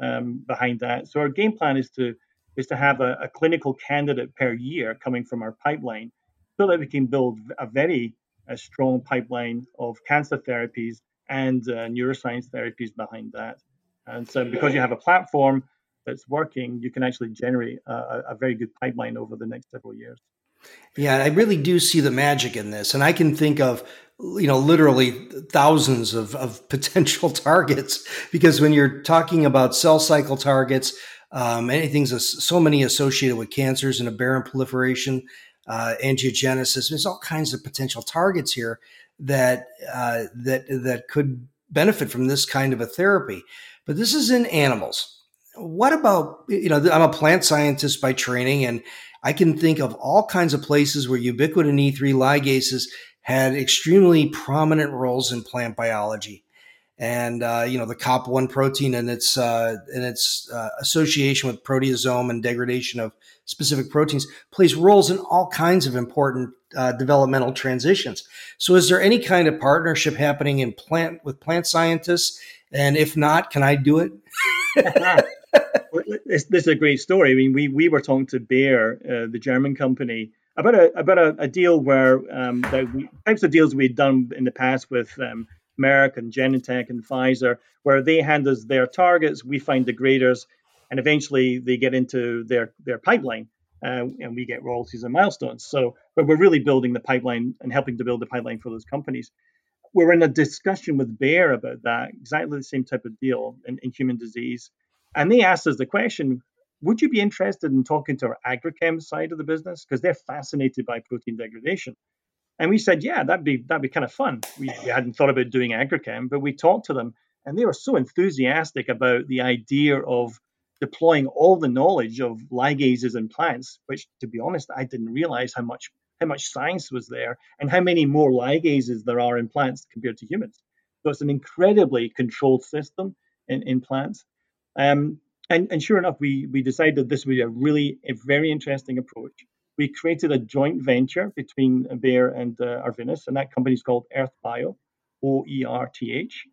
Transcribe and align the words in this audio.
um, 0.00 0.44
behind 0.46 0.80
that. 0.80 1.08
So 1.08 1.20
our 1.20 1.28
game 1.28 1.56
plan 1.56 1.76
is 1.76 1.90
to 1.90 2.14
is 2.56 2.68
to 2.68 2.76
have 2.76 3.00
a, 3.00 3.14
a, 3.20 3.28
clinical 3.28 3.74
candidate 3.74 4.32
per 4.36 4.52
year 4.52 4.94
coming 4.94 5.24
from 5.24 5.42
our 5.42 5.56
pipeline, 5.64 6.12
so 6.56 6.68
that 6.68 6.78
we 6.78 6.86
can 6.86 7.06
build 7.06 7.40
a 7.58 7.66
very 7.66 8.14
a 8.46 8.56
strong 8.56 9.00
pipeline 9.00 9.66
of 9.78 9.96
cancer 10.06 10.38
therapies 10.38 10.98
and 11.28 11.68
uh, 11.68 11.88
neuroscience 11.88 12.48
therapies 12.48 12.94
behind 12.94 13.32
that. 13.32 13.56
And 14.06 14.28
so, 14.28 14.44
because 14.44 14.74
you 14.74 14.80
have 14.80 14.92
a 14.92 14.96
platform 14.96 15.64
that's 16.06 16.28
working, 16.28 16.78
you 16.80 16.90
can 16.90 17.02
actually 17.02 17.30
generate 17.30 17.78
a, 17.86 18.22
a 18.30 18.34
very 18.34 18.54
good 18.54 18.74
pipeline 18.74 19.16
over 19.16 19.36
the 19.36 19.46
next 19.46 19.70
several 19.70 19.94
years. 19.94 20.18
Yeah, 20.96 21.16
I 21.16 21.28
really 21.28 21.56
do 21.56 21.78
see 21.78 22.00
the 22.00 22.10
magic 22.10 22.56
in 22.56 22.70
this. 22.70 22.94
And 22.94 23.02
I 23.02 23.12
can 23.12 23.34
think 23.34 23.60
of, 23.60 23.82
you 24.18 24.46
know, 24.46 24.58
literally 24.58 25.10
thousands 25.50 26.14
of, 26.14 26.34
of 26.34 26.68
potential 26.68 27.30
targets 27.30 28.06
because 28.30 28.60
when 28.60 28.72
you're 28.72 29.02
talking 29.02 29.44
about 29.44 29.74
cell 29.74 29.98
cycle 29.98 30.36
targets, 30.36 30.94
um, 31.32 31.68
anything's 31.68 32.44
so 32.44 32.60
many 32.60 32.82
associated 32.82 33.36
with 33.36 33.50
cancers 33.50 33.98
and 33.98 34.08
aberrant 34.08 34.46
proliferation, 34.46 35.22
uh, 35.66 35.94
angiogenesis, 36.02 36.90
there's 36.90 37.06
all 37.06 37.18
kinds 37.18 37.52
of 37.52 37.64
potential 37.64 38.02
targets 38.02 38.52
here 38.52 38.78
that, 39.18 39.66
uh, 39.92 40.24
that, 40.34 40.66
that 40.68 41.08
could 41.08 41.48
benefit 41.70 42.10
from 42.10 42.28
this 42.28 42.44
kind 42.44 42.72
of 42.72 42.80
a 42.80 42.86
therapy. 42.86 43.42
But 43.84 43.96
this 43.96 44.14
is 44.14 44.30
in 44.30 44.46
animals. 44.46 45.23
What 45.56 45.92
about, 45.92 46.44
you 46.48 46.68
know, 46.68 46.76
I'm 46.76 47.02
a 47.02 47.08
plant 47.08 47.44
scientist 47.44 48.00
by 48.00 48.12
training 48.12 48.64
and 48.64 48.82
I 49.22 49.32
can 49.32 49.56
think 49.56 49.78
of 49.78 49.94
all 49.94 50.26
kinds 50.26 50.52
of 50.52 50.62
places 50.62 51.08
where 51.08 51.18
ubiquitin 51.18 51.92
E3 51.92 52.14
ligases 52.14 52.84
had 53.22 53.54
extremely 53.54 54.28
prominent 54.28 54.92
roles 54.92 55.32
in 55.32 55.42
plant 55.42 55.76
biology. 55.76 56.44
And 56.96 57.42
uh, 57.42 57.64
you 57.66 57.76
know 57.76 57.86
the 57.86 57.96
COP1 57.96 58.48
protein 58.48 58.94
and 58.94 59.10
its 59.10 59.36
uh, 59.36 59.78
and 59.92 60.04
its 60.04 60.48
uh, 60.52 60.68
association 60.80 61.48
with 61.48 61.64
proteasome 61.64 62.30
and 62.30 62.40
degradation 62.40 63.00
of 63.00 63.10
specific 63.46 63.90
proteins 63.90 64.28
plays 64.52 64.76
roles 64.76 65.10
in 65.10 65.18
all 65.18 65.48
kinds 65.48 65.88
of 65.88 65.96
important 65.96 66.50
uh, 66.76 66.92
developmental 66.92 67.52
transitions. 67.52 68.22
So, 68.58 68.76
is 68.76 68.88
there 68.88 69.02
any 69.02 69.18
kind 69.18 69.48
of 69.48 69.58
partnership 69.58 70.14
happening 70.14 70.60
in 70.60 70.72
plant 70.72 71.24
with 71.24 71.40
plant 71.40 71.66
scientists? 71.66 72.38
And 72.70 72.96
if 72.96 73.16
not, 73.16 73.50
can 73.50 73.64
I 73.64 73.74
do 73.74 73.98
it? 73.98 74.12
this, 76.26 76.44
this, 76.44 76.62
is 76.62 76.68
a 76.68 76.74
great 76.74 77.00
story. 77.00 77.32
I 77.32 77.34
mean, 77.34 77.52
we 77.52 77.68
we 77.68 77.88
were 77.88 78.00
talking 78.00 78.26
to 78.26 78.40
Bayer, 78.40 78.98
uh, 79.04 79.30
the 79.30 79.38
German 79.38 79.76
company, 79.76 80.32
about 80.56 80.74
a 80.74 80.92
about 80.98 81.18
a, 81.18 81.36
a 81.38 81.48
deal 81.48 81.78
where 81.78 82.20
um, 82.32 82.62
the 82.62 83.08
types 83.26 83.42
of 83.42 83.50
deals 83.50 83.74
we'd 83.74 83.96
done 83.96 84.30
in 84.36 84.44
the 84.44 84.50
past 84.50 84.90
with 84.90 85.12
um, 85.18 85.46
Merck 85.80 86.16
and 86.16 86.32
Genentech 86.32 86.90
and 86.90 87.06
Pfizer, 87.06 87.58
where 87.82 88.02
they 88.02 88.20
hand 88.20 88.46
us 88.46 88.64
their 88.64 88.86
targets, 88.86 89.44
we 89.44 89.58
find 89.58 89.86
degraders, 89.86 90.46
and 90.90 91.00
eventually 91.00 91.58
they 91.58 91.76
get 91.76 91.94
into 91.94 92.44
their 92.44 92.72
their 92.84 92.98
pipeline. 92.98 93.48
Uh, 93.84 94.08
and 94.18 94.34
we 94.34 94.46
get 94.46 94.62
royalties 94.62 95.02
and 95.02 95.12
milestones. 95.12 95.66
So, 95.66 95.94
but 96.16 96.26
we're 96.26 96.38
really 96.38 96.60
building 96.60 96.94
the 96.94 97.00
pipeline 97.00 97.54
and 97.60 97.70
helping 97.70 97.98
to 97.98 98.04
build 98.04 98.22
the 98.22 98.26
pipeline 98.26 98.58
for 98.58 98.70
those 98.70 98.86
companies. 98.86 99.30
We're 99.92 100.14
in 100.14 100.22
a 100.22 100.28
discussion 100.28 100.96
with 100.96 101.18
Bayer 101.18 101.52
about 101.52 101.82
that, 101.82 102.12
exactly 102.14 102.56
the 102.56 102.64
same 102.64 102.84
type 102.84 103.04
of 103.04 103.20
deal 103.20 103.58
in, 103.66 103.78
in 103.82 103.92
human 103.92 104.16
disease. 104.16 104.70
And 105.14 105.30
they 105.30 105.42
asked 105.42 105.66
us 105.66 105.76
the 105.76 105.86
question 105.86 106.42
Would 106.82 107.02
you 107.02 107.08
be 107.08 107.20
interested 107.20 107.72
in 107.72 107.84
talking 107.84 108.16
to 108.18 108.26
our 108.26 108.38
agrichem 108.46 109.02
side 109.02 109.32
of 109.32 109.38
the 109.38 109.44
business? 109.44 109.84
Because 109.84 110.00
they're 110.00 110.14
fascinated 110.14 110.86
by 110.86 111.00
protein 111.00 111.36
degradation. 111.36 111.96
And 112.58 112.70
we 112.70 112.78
said, 112.78 113.02
Yeah, 113.02 113.24
that'd 113.24 113.44
be 113.44 113.64
that'd 113.66 113.82
be 113.82 113.88
kind 113.88 114.04
of 114.04 114.12
fun. 114.12 114.42
We, 114.58 114.70
we 114.84 114.90
hadn't 114.90 115.14
thought 115.14 115.30
about 115.30 115.50
doing 115.50 115.72
agrichem, 115.72 116.28
but 116.28 116.40
we 116.40 116.52
talked 116.52 116.86
to 116.86 116.94
them 116.94 117.14
and 117.46 117.58
they 117.58 117.66
were 117.66 117.72
so 117.72 117.96
enthusiastic 117.96 118.88
about 118.88 119.26
the 119.26 119.42
idea 119.42 120.00
of 120.00 120.40
deploying 120.80 121.26
all 121.26 121.56
the 121.56 121.68
knowledge 121.68 122.20
of 122.20 122.38
ligases 122.50 123.16
in 123.16 123.28
plants, 123.28 123.80
which 123.86 124.06
to 124.20 124.26
be 124.26 124.40
honest, 124.40 124.70
I 124.74 124.84
didn't 124.84 125.12
realize 125.12 125.52
how 125.54 125.62
much 125.62 125.90
how 126.20 126.26
much 126.26 126.50
science 126.52 126.92
was 126.92 127.08
there 127.08 127.38
and 127.58 127.68
how 127.70 127.80
many 127.80 128.06
more 128.06 128.30
ligases 128.30 129.04
there 129.04 129.20
are 129.20 129.36
in 129.36 129.48
plants 129.48 129.86
compared 129.92 130.16
to 130.18 130.26
humans. 130.26 130.62
So 131.02 131.10
it's 131.10 131.20
an 131.20 131.28
incredibly 131.28 132.08
controlled 132.08 132.64
system 132.64 133.16
in, 133.48 133.62
in 133.64 133.80
plants. 133.80 134.24
Um, 134.76 135.20
and, 135.50 135.68
and 135.70 135.82
sure 135.82 135.98
enough, 135.98 136.16
we, 136.20 136.46
we 136.50 136.62
decided 136.62 137.08
this 137.08 137.26
would 137.26 137.32
be 137.32 137.40
a 137.42 137.48
really 137.48 137.98
a 138.04 138.14
very 138.14 138.50
interesting 138.50 138.98
approach. 138.98 139.44
We 139.76 139.88
created 139.88 140.32
a 140.32 140.38
joint 140.38 140.82
venture 140.82 141.32
between 141.34 141.86
Bayer 142.00 142.28
and 142.28 142.58
uh, 142.60 142.82
Arvinas, 142.86 143.26
and 143.26 143.36
that 143.36 143.52
company 143.52 143.74
is 143.74 143.82
called 143.82 144.06
Oerth 144.16 144.30
Bio, 144.42 144.76
O 145.22 145.44
E 145.46 145.64
R 145.64 145.90
T 145.92 146.12
H. 146.12 146.46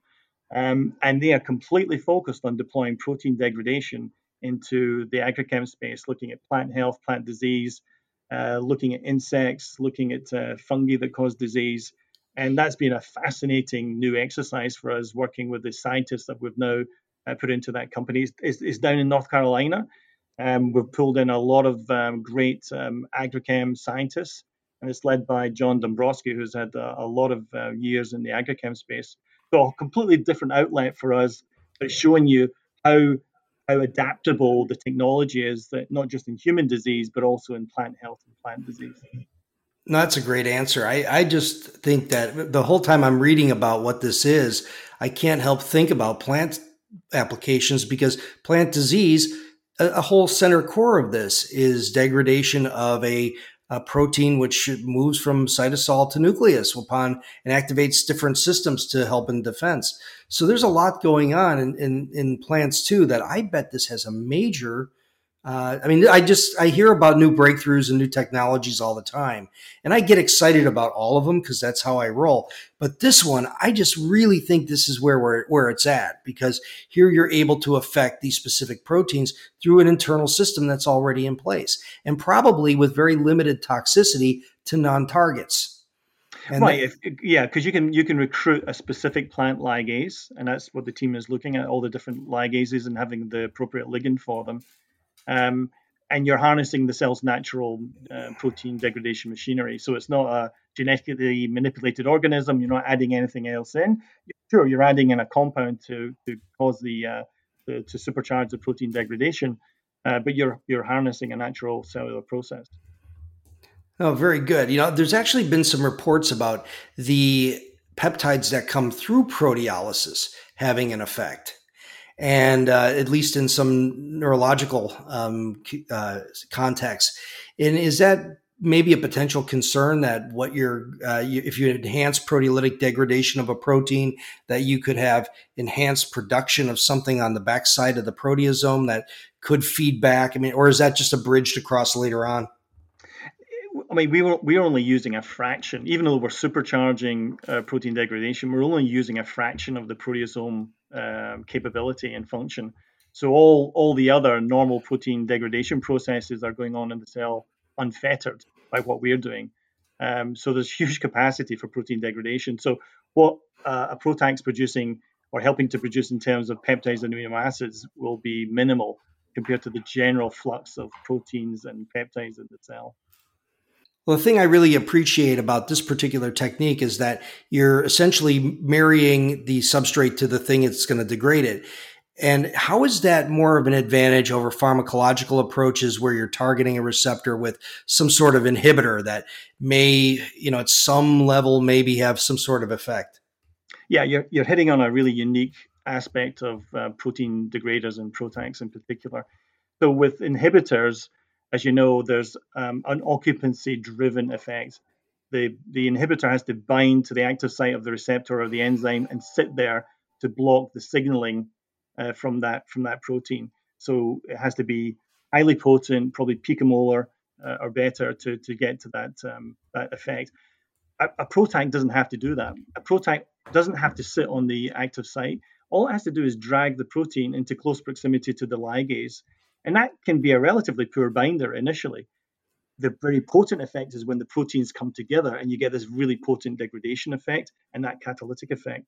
Um, 0.54 0.98
and 1.02 1.22
they 1.22 1.34
are 1.34 1.40
completely 1.40 1.98
focused 1.98 2.44
on 2.44 2.58
deploying 2.58 2.98
protein 2.98 3.38
degradation 3.38 4.12
into 4.42 5.06
the 5.12 5.20
agrichem 5.20 5.68
space, 5.68 6.08
looking 6.08 6.32
at 6.32 6.44
plant 6.50 6.74
health, 6.74 6.98
plant 7.08 7.26
disease, 7.26 7.82
uh, 8.34 8.60
looking 8.62 8.94
at 8.94 9.06
insects, 9.06 9.78
looking 9.80 10.12
at 10.12 10.34
uh, 10.34 10.58
fungi 10.58 10.98
that 10.98 11.14
cause 11.14 11.36
disease. 11.36 11.94
And 12.36 12.58
that's 12.58 12.76
been 12.76 12.94
a 12.94 13.02
fascinating 13.02 14.00
new 14.00 14.18
exercise 14.18 14.76
for 14.76 14.92
us 14.92 15.14
working 15.14 15.50
with 15.50 15.64
the 15.64 15.72
scientists 15.72 16.26
that 16.26 16.42
we've 16.42 16.58
now 16.58 16.84
uh, 17.28 17.36
put 17.36 17.52
into 17.52 17.72
that 17.74 17.92
company 17.92 18.28
is, 18.42 18.62
is 18.62 18.80
down 18.80 19.00
in 19.00 19.10
North 19.10 19.30
Carolina. 19.30 19.88
Um, 20.40 20.72
we've 20.72 20.92
pulled 20.92 21.18
in 21.18 21.30
a 21.30 21.38
lot 21.38 21.66
of 21.66 21.90
um, 21.90 22.24
great 22.24 22.66
um, 22.72 23.06
agrichem 23.16 23.78
scientists, 23.78 24.44
and 24.82 24.90
it's 24.90 25.06
led 25.06 25.28
by 25.28 25.50
John 25.50 25.80
Dombrosky, 25.80 26.34
who's 26.36 26.56
had 26.56 26.74
a, 26.74 26.96
a 26.98 27.06
lot 27.06 27.32
of 27.32 27.46
uh, 27.54 27.72
years 27.72 28.14
in 28.14 28.24
the 28.24 28.30
agrichem 28.30 28.76
space. 28.76 29.18
So 29.54 29.68
a 29.68 29.74
completely 29.74 30.18
different 30.18 30.54
outlet 30.54 30.98
for 30.98 31.14
us, 31.14 31.44
but 31.80 31.92
showing 31.92 32.28
you 32.28 32.50
how 32.84 33.16
how 33.68 33.80
adaptable 33.80 34.66
the 34.66 34.76
technology 34.76 35.48
is, 35.48 35.68
that 35.70 35.92
not 35.92 36.08
just 36.08 36.28
in 36.28 36.36
human 36.36 36.68
disease, 36.68 37.10
but 37.14 37.24
also 37.24 37.54
in 37.54 37.68
plant 37.68 37.96
health 38.02 38.20
and 38.26 38.36
plant 38.44 38.66
disease. 38.66 38.96
No, 39.86 40.00
that's 40.00 40.18
a 40.18 40.22
great 40.22 40.48
answer. 40.48 40.86
I, 40.86 41.06
I 41.10 41.24
just 41.24 41.78
think 41.78 42.10
that 42.10 42.52
the 42.52 42.64
whole 42.64 42.80
time 42.80 43.04
I'm 43.04 43.20
reading 43.20 43.52
about 43.52 43.82
what 43.82 44.02
this 44.02 44.26
is, 44.26 44.68
I 45.00 45.10
can't 45.10 45.42
help 45.42 45.62
think 45.62 45.90
about 45.90 46.20
plant 46.20 46.60
applications 47.14 47.86
because 47.86 48.18
plant 48.44 48.72
disease, 48.72 49.34
a, 49.80 49.88
a 49.88 50.02
whole 50.02 50.28
center 50.28 50.62
core 50.62 51.00
of 51.00 51.12
this 51.12 51.52
is 51.52 51.92
degradation 51.92 52.66
of 52.68 53.04
a, 53.04 53.34
a, 53.70 53.80
protein 53.80 54.40
which 54.40 54.70
moves 54.84 55.20
from 55.20 55.48
cytosol 55.48 56.12
to 56.12 56.20
nucleus 56.20 56.76
upon 56.76 57.22
and 57.46 57.54
activates 57.54 58.06
different 58.06 58.38
systems 58.38 58.86
to 58.88 59.06
help 59.06 59.30
in 59.30 59.42
defense. 59.42 59.98
So 60.28 60.46
there's 60.46 60.64
a 60.64 60.68
lot 60.68 61.02
going 61.02 61.34
on 61.34 61.60
in, 61.60 61.76
in, 61.78 62.10
in 62.14 62.38
plants 62.38 62.86
too 62.86 63.06
that 63.08 63.22
I 63.22 63.42
bet 63.42 63.72
this 63.72 63.88
has 63.88 64.06
a 64.06 64.12
major 64.12 64.90
uh, 65.44 65.80
I 65.84 65.88
mean, 65.88 66.08
I 66.08 66.22
just 66.22 66.60
I 66.60 66.68
hear 66.68 66.92
about 66.92 67.18
new 67.18 67.36
breakthroughs 67.36 67.90
and 67.90 67.98
new 67.98 68.08
technologies 68.08 68.80
all 68.80 68.94
the 68.94 69.02
time, 69.02 69.50
and 69.84 69.92
I 69.92 70.00
get 70.00 70.20
excited 70.20 70.68
about 70.68 70.92
all 70.92 71.18
of 71.18 71.26
them 71.26 71.42
because 71.42 71.60
that's 71.60 71.82
how 71.82 71.98
I 71.98 72.10
roll. 72.10 72.52
But 72.78 73.00
this 73.00 73.26
one, 73.26 73.48
I 73.60 73.72
just 73.72 73.98
really 73.98 74.40
think 74.40 74.68
this 74.68 74.88
is 74.88 75.02
where 75.02 75.20
we're 75.20 75.46
where 75.48 75.72
it's 75.72 75.88
at 75.88 76.24
because 76.24 76.62
here 76.90 77.10
you're 77.10 77.32
able 77.32 77.60
to 77.62 77.76
affect 77.76 78.22
these 78.22 78.36
specific 78.36 78.86
proteins 78.86 79.34
through 79.64 79.80
an 79.80 79.88
internal 79.88 80.28
system 80.28 80.68
that's 80.68 80.86
already 80.86 81.26
in 81.26 81.36
place, 81.36 81.82
and 82.06 82.20
probably 82.20 82.76
with 82.76 82.96
very 82.96 83.16
limited 83.16 83.64
toxicity 83.64 84.42
to 84.66 84.78
non-targets. 84.78 85.86
And 86.50 86.62
right, 86.62 86.82
if, 86.82 86.98
yeah, 87.24 87.48
because 87.48 87.66
you 87.66 87.72
can 87.72 87.94
you 87.94 88.04
can 88.04 88.18
recruit 88.18 88.64
a 88.68 88.76
specific 88.76 89.32
plant 89.32 89.58
ligase, 89.58 90.32
and 90.38 90.48
that's 90.48 90.72
what 90.72 90.86
the 90.86 90.92
team 90.92 91.16
is 91.16 91.30
looking 91.30 91.56
at 91.56 91.66
all 91.66 91.82
the 91.82 91.90
different 91.90 92.30
ligases 92.30 92.86
and 92.86 92.96
having 92.96 93.28
the 93.30 93.46
appropriate 93.46 93.88
ligand 93.88 94.20
for 94.20 94.44
them 94.44 94.62
um, 95.28 95.70
and 96.10 96.28
you're 96.28 96.38
harnessing 96.38 96.88
the 96.88 96.94
cell's 96.94 97.24
natural 97.24 97.80
uh, 98.10 98.32
protein 98.38 98.78
degradation 98.78 99.32
machinery. 99.32 99.78
So 99.78 99.96
it's 99.96 100.10
not 100.10 100.26
a 100.28 100.52
genetically 100.76 101.48
manipulated 101.48 102.06
organism. 102.06 102.60
You're 102.60 102.70
not 102.70 102.84
adding 102.86 103.16
anything 103.16 103.48
else 103.48 103.76
in. 103.76 104.02
Sure, 104.50 104.68
you're 104.68 104.84
adding 104.84 105.12
in 105.12 105.20
a 105.20 105.26
compound 105.26 105.82
to 105.88 106.14
to 106.28 106.38
cause 106.58 106.80
the, 106.82 107.06
uh, 107.06 107.24
the 107.66 107.84
to 107.84 107.98
supercharge 107.98 108.50
the 108.50 108.58
protein 108.58 108.92
degradation, 108.92 109.58
uh, 110.06 110.20
but 110.20 110.36
you're 110.36 110.60
you're 110.68 110.84
harnessing 110.84 111.32
a 111.32 111.38
natural 111.38 111.84
cellular 111.84 112.22
process. 112.22 112.68
Oh, 114.00 114.14
very 114.14 114.40
good. 114.40 114.70
You 114.72 114.78
know, 114.78 114.92
there's 114.92 115.14
actually 115.14 115.48
been 115.48 115.64
some 115.64 115.86
reports 115.86 116.32
about 116.32 116.66
the 116.98 117.62
peptides 117.96 118.50
that 118.52 118.68
come 118.68 118.90
through 118.90 119.28
proteolysis 119.28 120.34
having 120.56 120.92
an 120.92 121.02
effect. 121.02 121.61
And 122.22 122.70
uh, 122.70 122.94
at 122.96 123.10
least 123.10 123.36
in 123.36 123.50
some 123.50 124.20
neurological 124.20 124.96
um, 125.08 125.64
uh, 125.90 126.20
contexts. 126.52 127.20
And 127.58 127.76
is 127.76 127.98
that 127.98 128.42
maybe 128.60 128.94
a 128.94 128.98
potential 128.98 129.42
concern 129.42 130.02
that 130.02 130.32
what 130.32 130.54
you're, 130.54 130.92
uh, 131.06 131.18
you, 131.18 131.42
if 131.44 131.58
you 131.58 131.68
enhance 131.72 132.24
proteolytic 132.24 132.80
degradation 132.80 133.42
of 133.42 133.50
a 133.50 133.56
protein, 133.56 134.16
that 134.48 134.62
you 134.62 134.80
could 134.80 134.98
have 134.98 135.28
enhanced 135.58 136.12
production 136.12 136.70
of 136.70 136.80
something 136.80 137.22
on 137.22 137.34
the 137.34 137.40
backside 137.40 137.98
of 137.98 138.06
the 138.06 138.14
proteasome 138.14 138.86
that 138.86 139.10
could 139.42 139.66
feed 139.66 140.00
back? 140.00 140.34
I 140.36 140.40
mean, 140.40 140.54
or 140.54 140.68
is 140.68 140.78
that 140.78 140.96
just 140.96 141.14
a 141.14 141.18
bridge 141.18 141.54
to 141.54 141.62
cross 141.62 141.96
later 141.96 142.24
on? 142.24 142.48
I 143.90 143.94
mean, 143.94 144.12
we 144.12 144.22
were 144.22 144.38
we 144.38 144.58
are 144.58 144.62
only 144.62 144.84
using 144.84 145.16
a 145.16 145.22
fraction, 145.22 145.88
even 145.88 146.06
though 146.06 146.18
we're 146.18 146.30
supercharging 146.30 147.38
uh, 147.50 147.62
protein 147.64 147.94
degradation. 147.94 148.52
We're 148.52 148.64
only 148.64 148.86
using 148.86 149.18
a 149.18 149.26
fraction 149.26 149.76
of 149.76 149.88
the 149.88 149.96
proteasome 149.96 150.70
um, 150.94 151.44
capability 151.44 152.14
and 152.14 152.30
function. 152.30 152.74
So 153.14 153.32
all 153.32 153.72
all 153.76 153.94
the 153.94 154.12
other 154.12 154.40
normal 154.40 154.80
protein 154.80 155.26
degradation 155.26 155.82
processes 155.82 156.44
are 156.44 156.54
going 156.54 156.76
on 156.76 156.92
in 156.92 157.00
the 157.00 157.06
cell 157.06 157.46
unfettered 157.78 158.46
by 158.72 158.80
what 158.82 159.02
we're 159.02 159.18
doing. 159.18 159.52
Um, 160.00 160.36
so 160.36 160.54
there's 160.54 160.72
huge 160.80 161.00
capacity 161.00 161.56
for 161.56 161.68
protein 161.68 162.00
degradation. 162.00 162.58
So 162.58 162.80
what 163.14 163.38
uh, 163.66 163.88
a 163.92 163.96
PROTAC's 163.98 164.42
producing 164.42 165.00
or 165.32 165.40
helping 165.40 165.70
to 165.70 165.80
produce 165.80 166.12
in 166.12 166.20
terms 166.20 166.50
of 166.50 166.62
peptides 166.62 167.04
and 167.04 167.14
amino 167.14 167.40
acids 167.42 167.88
will 167.96 168.18
be 168.18 168.46
minimal 168.50 169.00
compared 169.34 169.62
to 169.64 169.70
the 169.70 169.80
general 169.80 170.30
flux 170.30 170.78
of 170.78 170.90
proteins 171.06 171.66
and 171.66 171.88
peptides 171.96 172.38
in 172.38 172.48
the 172.50 172.58
cell. 172.62 172.96
Well, 174.06 174.18
the 174.18 174.24
thing 174.24 174.40
I 174.40 174.44
really 174.44 174.74
appreciate 174.74 175.38
about 175.38 175.68
this 175.68 175.82
particular 175.82 176.32
technique 176.32 176.82
is 176.82 176.98
that 176.98 177.22
you're 177.52 177.84
essentially 177.84 178.58
marrying 178.62 179.46
the 179.46 179.60
substrate 179.60 180.18
to 180.18 180.28
the 180.28 180.40
thing 180.40 180.62
that's 180.62 180.88
going 180.88 180.98
to 180.98 181.06
degrade 181.06 181.46
it. 181.46 181.66
And 182.20 182.52
how 182.56 182.84
is 182.84 183.02
that 183.02 183.30
more 183.30 183.58
of 183.58 183.68
an 183.68 183.74
advantage 183.74 184.32
over 184.32 184.52
pharmacological 184.52 185.40
approaches 185.40 186.00
where 186.00 186.14
you're 186.14 186.28
targeting 186.28 186.78
a 186.78 186.82
receptor 186.82 187.38
with 187.38 187.58
some 187.86 188.10
sort 188.10 188.36
of 188.36 188.44
inhibitor 188.44 189.04
that 189.04 189.26
may, 189.60 190.20
you 190.36 190.52
know, 190.52 190.60
at 190.60 190.70
some 190.70 191.26
level 191.26 191.62
maybe 191.62 191.98
have 191.98 192.20
some 192.20 192.38
sort 192.38 192.64
of 192.64 192.72
effect? 192.72 193.22
Yeah, 193.88 194.04
you're, 194.04 194.26
you're 194.30 194.46
hitting 194.46 194.70
on 194.70 194.82
a 194.82 194.92
really 194.92 195.12
unique 195.12 195.56
aspect 195.86 196.42
of 196.42 196.64
uh, 196.74 196.90
protein 196.90 197.50
degraders 197.50 197.98
and 197.98 198.14
PROTACs 198.14 198.62
in 198.62 198.70
particular. 198.70 199.26
So 199.80 199.90
with 199.90 200.20
inhibitors, 200.20 201.10
as 201.54 201.66
you 201.66 201.72
know, 201.72 202.02
there's 202.02 202.38
um, 202.56 202.84
an 202.86 203.02
occupancy 203.06 203.76
driven 203.76 204.32
effect. 204.32 204.80
The, 205.32 205.58
the 205.70 205.88
inhibitor 205.88 206.30
has 206.30 206.44
to 206.44 206.54
bind 206.54 207.06
to 207.06 207.14
the 207.14 207.24
active 207.24 207.52
site 207.52 207.74
of 207.74 207.84
the 207.84 207.92
receptor 207.92 208.42
or 208.42 208.50
the 208.50 208.62
enzyme 208.62 209.08
and 209.10 209.24
sit 209.24 209.56
there 209.56 209.86
to 210.22 210.30
block 210.30 210.74
the 210.74 210.82
signaling 210.82 211.48
uh, 211.98 212.14
from 212.14 212.42
that 212.42 212.70
from 212.70 212.84
that 212.84 213.02
protein. 213.02 213.52
So 213.78 214.22
it 214.26 214.38
has 214.38 214.56
to 214.56 214.64
be 214.64 214.98
highly 215.34 215.56
potent, 215.56 216.14
probably 216.14 216.36
picomolar 216.36 217.08
uh, 217.44 217.58
or 217.60 217.70
better 217.70 218.14
to, 218.14 218.38
to 218.38 218.56
get 218.56 218.82
to 218.82 218.90
that 218.90 219.14
um, 219.26 219.56
that 219.74 219.94
effect. 219.94 220.32
A, 221.00 221.10
a 221.18 221.66
doesn't 221.66 221.90
have 221.90 222.10
to 222.10 222.18
do 222.18 222.36
that. 222.36 222.54
A 222.76 222.82
PROTAC 222.82 223.24
doesn't 223.52 223.78
have 223.78 223.96
to 223.96 224.04
sit 224.04 224.28
on 224.28 224.48
the 224.48 224.72
active 224.76 225.08
site. 225.08 225.40
All 225.72 225.88
it 225.88 225.94
has 225.94 226.04
to 226.04 226.12
do 226.12 226.24
is 226.24 226.36
drag 226.36 226.78
the 226.78 226.86
protein 226.86 227.34
into 227.34 227.56
close 227.56 227.82
proximity 227.82 228.34
to 228.34 228.46
the 228.46 228.58
ligase 228.58 229.24
and 229.66 229.76
that 229.76 229.92
can 230.06 230.22
be 230.22 230.32
a 230.32 230.40
relatively 230.40 230.86
poor 230.86 231.10
binder 231.10 231.54
initially. 231.54 232.08
The 232.80 232.96
very 233.02 233.22
potent 233.22 233.62
effect 233.62 233.94
is 233.94 234.06
when 234.06 234.18
the 234.18 234.26
proteins 234.26 234.72
come 234.72 234.92
together 234.92 235.36
and 235.36 235.52
you 235.52 235.58
get 235.58 235.72
this 235.72 235.88
really 235.88 236.18
potent 236.18 236.58
degradation 236.58 237.14
effect 237.14 237.52
and 237.74 237.84
that 237.84 238.02
catalytic 238.02 238.52
effect. 238.52 238.86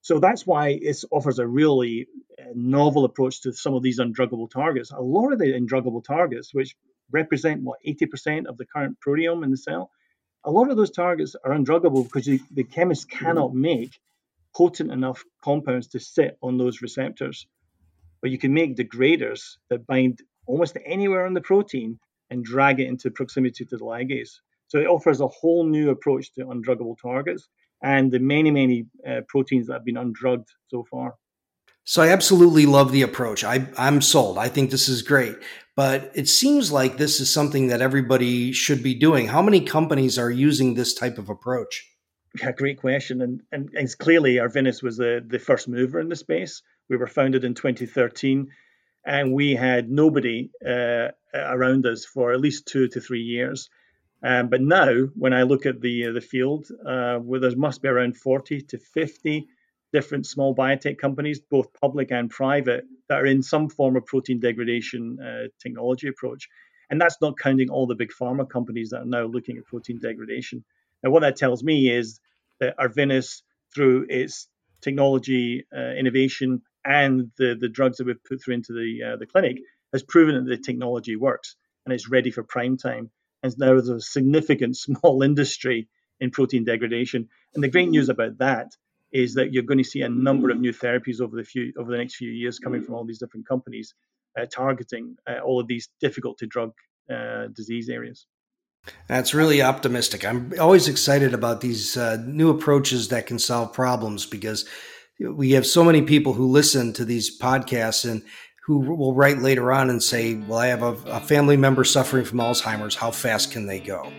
So 0.00 0.18
that's 0.18 0.46
why 0.46 0.68
it 0.68 1.02
offers 1.10 1.38
a 1.38 1.46
really 1.46 2.06
uh, 2.38 2.44
novel 2.54 3.04
approach 3.04 3.40
to 3.42 3.52
some 3.52 3.74
of 3.74 3.82
these 3.82 3.98
undruggable 4.00 4.50
targets. 4.50 4.90
A 4.90 5.00
lot 5.00 5.32
of 5.32 5.38
the 5.38 5.52
undruggable 5.52 6.04
targets, 6.04 6.52
which 6.52 6.76
represent 7.10 7.62
what 7.62 7.78
80% 7.86 8.46
of 8.46 8.56
the 8.56 8.66
current 8.66 8.98
proteome 9.06 9.44
in 9.44 9.50
the 9.50 9.56
cell, 9.56 9.90
a 10.44 10.50
lot 10.50 10.70
of 10.70 10.76
those 10.76 10.90
targets 10.90 11.34
are 11.44 11.52
undruggable 11.52 12.04
because 12.04 12.26
the 12.26 12.64
chemists 12.64 13.06
cannot 13.06 13.54
make 13.54 13.98
potent 14.54 14.92
enough 14.92 15.24
compounds 15.42 15.88
to 15.88 16.00
sit 16.00 16.36
on 16.42 16.58
those 16.58 16.82
receptors 16.82 17.46
but 18.24 18.30
you 18.30 18.38
can 18.38 18.54
make 18.54 18.74
degraders 18.74 19.58
that 19.68 19.86
bind 19.86 20.22
almost 20.46 20.78
anywhere 20.86 21.26
on 21.26 21.34
the 21.34 21.42
protein 21.42 21.98
and 22.30 22.42
drag 22.42 22.80
it 22.80 22.86
into 22.86 23.10
proximity 23.10 23.66
to 23.66 23.76
the 23.76 23.84
ligase. 23.84 24.40
So 24.68 24.78
it 24.78 24.86
offers 24.86 25.20
a 25.20 25.28
whole 25.28 25.66
new 25.66 25.90
approach 25.90 26.32
to 26.32 26.46
undruggable 26.46 26.96
targets 26.98 27.50
and 27.82 28.10
the 28.10 28.18
many, 28.18 28.50
many 28.50 28.86
uh, 29.06 29.20
proteins 29.28 29.66
that 29.66 29.74
have 29.74 29.84
been 29.84 29.98
undrugged 29.98 30.48
so 30.68 30.86
far. 30.90 31.16
So 31.84 32.00
I 32.00 32.08
absolutely 32.08 32.64
love 32.64 32.92
the 32.92 33.02
approach. 33.02 33.44
I, 33.44 33.66
I'm 33.76 34.00
sold. 34.00 34.38
I 34.38 34.48
think 34.48 34.70
this 34.70 34.88
is 34.88 35.02
great. 35.02 35.36
But 35.76 36.10
it 36.14 36.26
seems 36.26 36.72
like 36.72 36.96
this 36.96 37.20
is 37.20 37.30
something 37.30 37.66
that 37.66 37.82
everybody 37.82 38.52
should 38.52 38.82
be 38.82 38.94
doing. 38.94 39.28
How 39.28 39.42
many 39.42 39.60
companies 39.60 40.18
are 40.18 40.30
using 40.30 40.72
this 40.72 40.94
type 40.94 41.18
of 41.18 41.28
approach? 41.28 41.86
Yeah, 42.40 42.52
great 42.52 42.80
question. 42.80 43.20
And, 43.20 43.42
and, 43.52 43.68
and 43.74 43.98
clearly, 43.98 44.36
Arvinas 44.36 44.82
was 44.82 44.96
the, 44.96 45.22
the 45.26 45.38
first 45.38 45.68
mover 45.68 46.00
in 46.00 46.08
the 46.08 46.16
space. 46.16 46.62
We 46.88 46.96
were 46.96 47.06
founded 47.06 47.44
in 47.44 47.54
2013, 47.54 48.48
and 49.06 49.32
we 49.32 49.54
had 49.54 49.90
nobody 49.90 50.50
uh, 50.66 51.08
around 51.34 51.86
us 51.86 52.04
for 52.04 52.32
at 52.32 52.40
least 52.40 52.66
two 52.66 52.88
to 52.88 53.00
three 53.00 53.22
years. 53.22 53.68
Um, 54.22 54.48
but 54.48 54.62
now, 54.62 55.08
when 55.14 55.34
I 55.34 55.42
look 55.42 55.66
at 55.66 55.80
the 55.80 56.06
uh, 56.06 56.12
the 56.12 56.20
field, 56.20 56.66
uh, 56.86 57.18
there 57.40 57.56
must 57.56 57.82
be 57.82 57.88
around 57.88 58.16
40 58.16 58.62
to 58.62 58.78
50 58.78 59.46
different 59.92 60.26
small 60.26 60.54
biotech 60.54 60.98
companies, 60.98 61.40
both 61.40 61.72
public 61.80 62.10
and 62.10 62.28
private, 62.30 62.84
that 63.08 63.20
are 63.20 63.26
in 63.26 63.42
some 63.42 63.68
form 63.68 63.96
of 63.96 64.06
protein 64.06 64.40
degradation 64.40 65.18
uh, 65.20 65.48
technology 65.62 66.08
approach. 66.08 66.48
And 66.90 67.00
that's 67.00 67.16
not 67.20 67.38
counting 67.38 67.70
all 67.70 67.86
the 67.86 67.94
big 67.94 68.10
pharma 68.10 68.48
companies 68.48 68.90
that 68.90 69.02
are 69.02 69.06
now 69.06 69.24
looking 69.24 69.56
at 69.56 69.66
protein 69.66 70.00
degradation. 70.00 70.64
Now, 71.02 71.10
what 71.10 71.20
that 71.20 71.36
tells 71.36 71.62
me 71.62 71.90
is 71.90 72.18
that 72.60 72.76
Arvinas, 72.78 73.42
through 73.74 74.06
its 74.08 74.48
technology 74.80 75.64
uh, 75.76 75.92
innovation 75.98 76.62
and 76.84 77.30
the, 77.38 77.56
the 77.58 77.68
drugs 77.68 77.98
that 77.98 78.06
we've 78.06 78.22
put 78.24 78.42
through 78.42 78.54
into 78.54 78.72
the, 78.72 79.12
uh, 79.12 79.16
the 79.16 79.26
clinic, 79.26 79.58
has 79.92 80.02
proven 80.02 80.34
that 80.34 80.50
the 80.50 80.62
technology 80.62 81.16
works 81.16 81.56
and 81.84 81.92
it's 81.92 82.08
ready 82.08 82.30
for 82.30 82.42
prime 82.42 82.76
time. 82.76 83.10
And 83.42 83.54
now 83.58 83.68
there's 83.68 83.88
a 83.88 84.00
significant 84.00 84.76
small 84.86 85.22
industry 85.22 85.88
in 86.20 86.30
protein 86.30 86.64
degradation. 86.64 87.28
And 87.54 87.62
the 87.62 87.68
great 87.68 87.88
news 87.88 88.08
about 88.08 88.38
that 88.38 88.72
is 89.12 89.34
that 89.34 89.52
you're 89.52 89.62
going 89.62 89.78
to 89.78 89.84
see 89.84 90.02
a 90.02 90.08
number 90.08 90.50
of 90.50 90.58
new 90.58 90.72
therapies 90.72 91.20
over 91.20 91.36
the 91.36 91.44
few 91.44 91.72
over 91.78 91.90
the 91.90 91.98
next 91.98 92.16
few 92.16 92.30
years 92.30 92.58
coming 92.58 92.82
from 92.82 92.94
all 92.94 93.04
these 93.04 93.20
different 93.20 93.46
companies 93.46 93.94
uh, 94.38 94.44
targeting 94.46 95.16
uh, 95.28 95.38
all 95.38 95.60
of 95.60 95.68
these 95.68 95.88
difficult 96.00 96.38
to 96.38 96.46
drug 96.46 96.72
uh, 97.08 97.46
disease 97.54 97.88
areas. 97.88 98.26
That's 99.06 99.32
really 99.32 99.62
optimistic. 99.62 100.24
I'm 100.24 100.52
always 100.60 100.88
excited 100.88 101.32
about 101.32 101.60
these 101.60 101.96
uh, 101.96 102.22
new 102.26 102.50
approaches 102.50 103.08
that 103.08 103.26
can 103.26 103.38
solve 103.38 103.72
problems 103.72 104.26
because 104.26 104.66
we 105.20 105.52
have 105.52 105.66
so 105.66 105.84
many 105.84 106.02
people 106.02 106.32
who 106.32 106.46
listen 106.46 106.92
to 106.94 107.04
these 107.04 107.38
podcasts 107.38 108.08
and 108.08 108.22
who 108.66 108.78
will 108.78 109.14
write 109.14 109.38
later 109.38 109.72
on 109.72 109.90
and 109.90 110.02
say, 110.02 110.34
Well, 110.34 110.58
I 110.58 110.68
have 110.68 110.82
a, 110.82 110.94
a 111.06 111.20
family 111.20 111.56
member 111.56 111.84
suffering 111.84 112.24
from 112.24 112.38
Alzheimer's. 112.38 112.94
How 112.94 113.10
fast 113.10 113.52
can 113.52 113.66
they 113.66 113.78
go? 113.78 114.10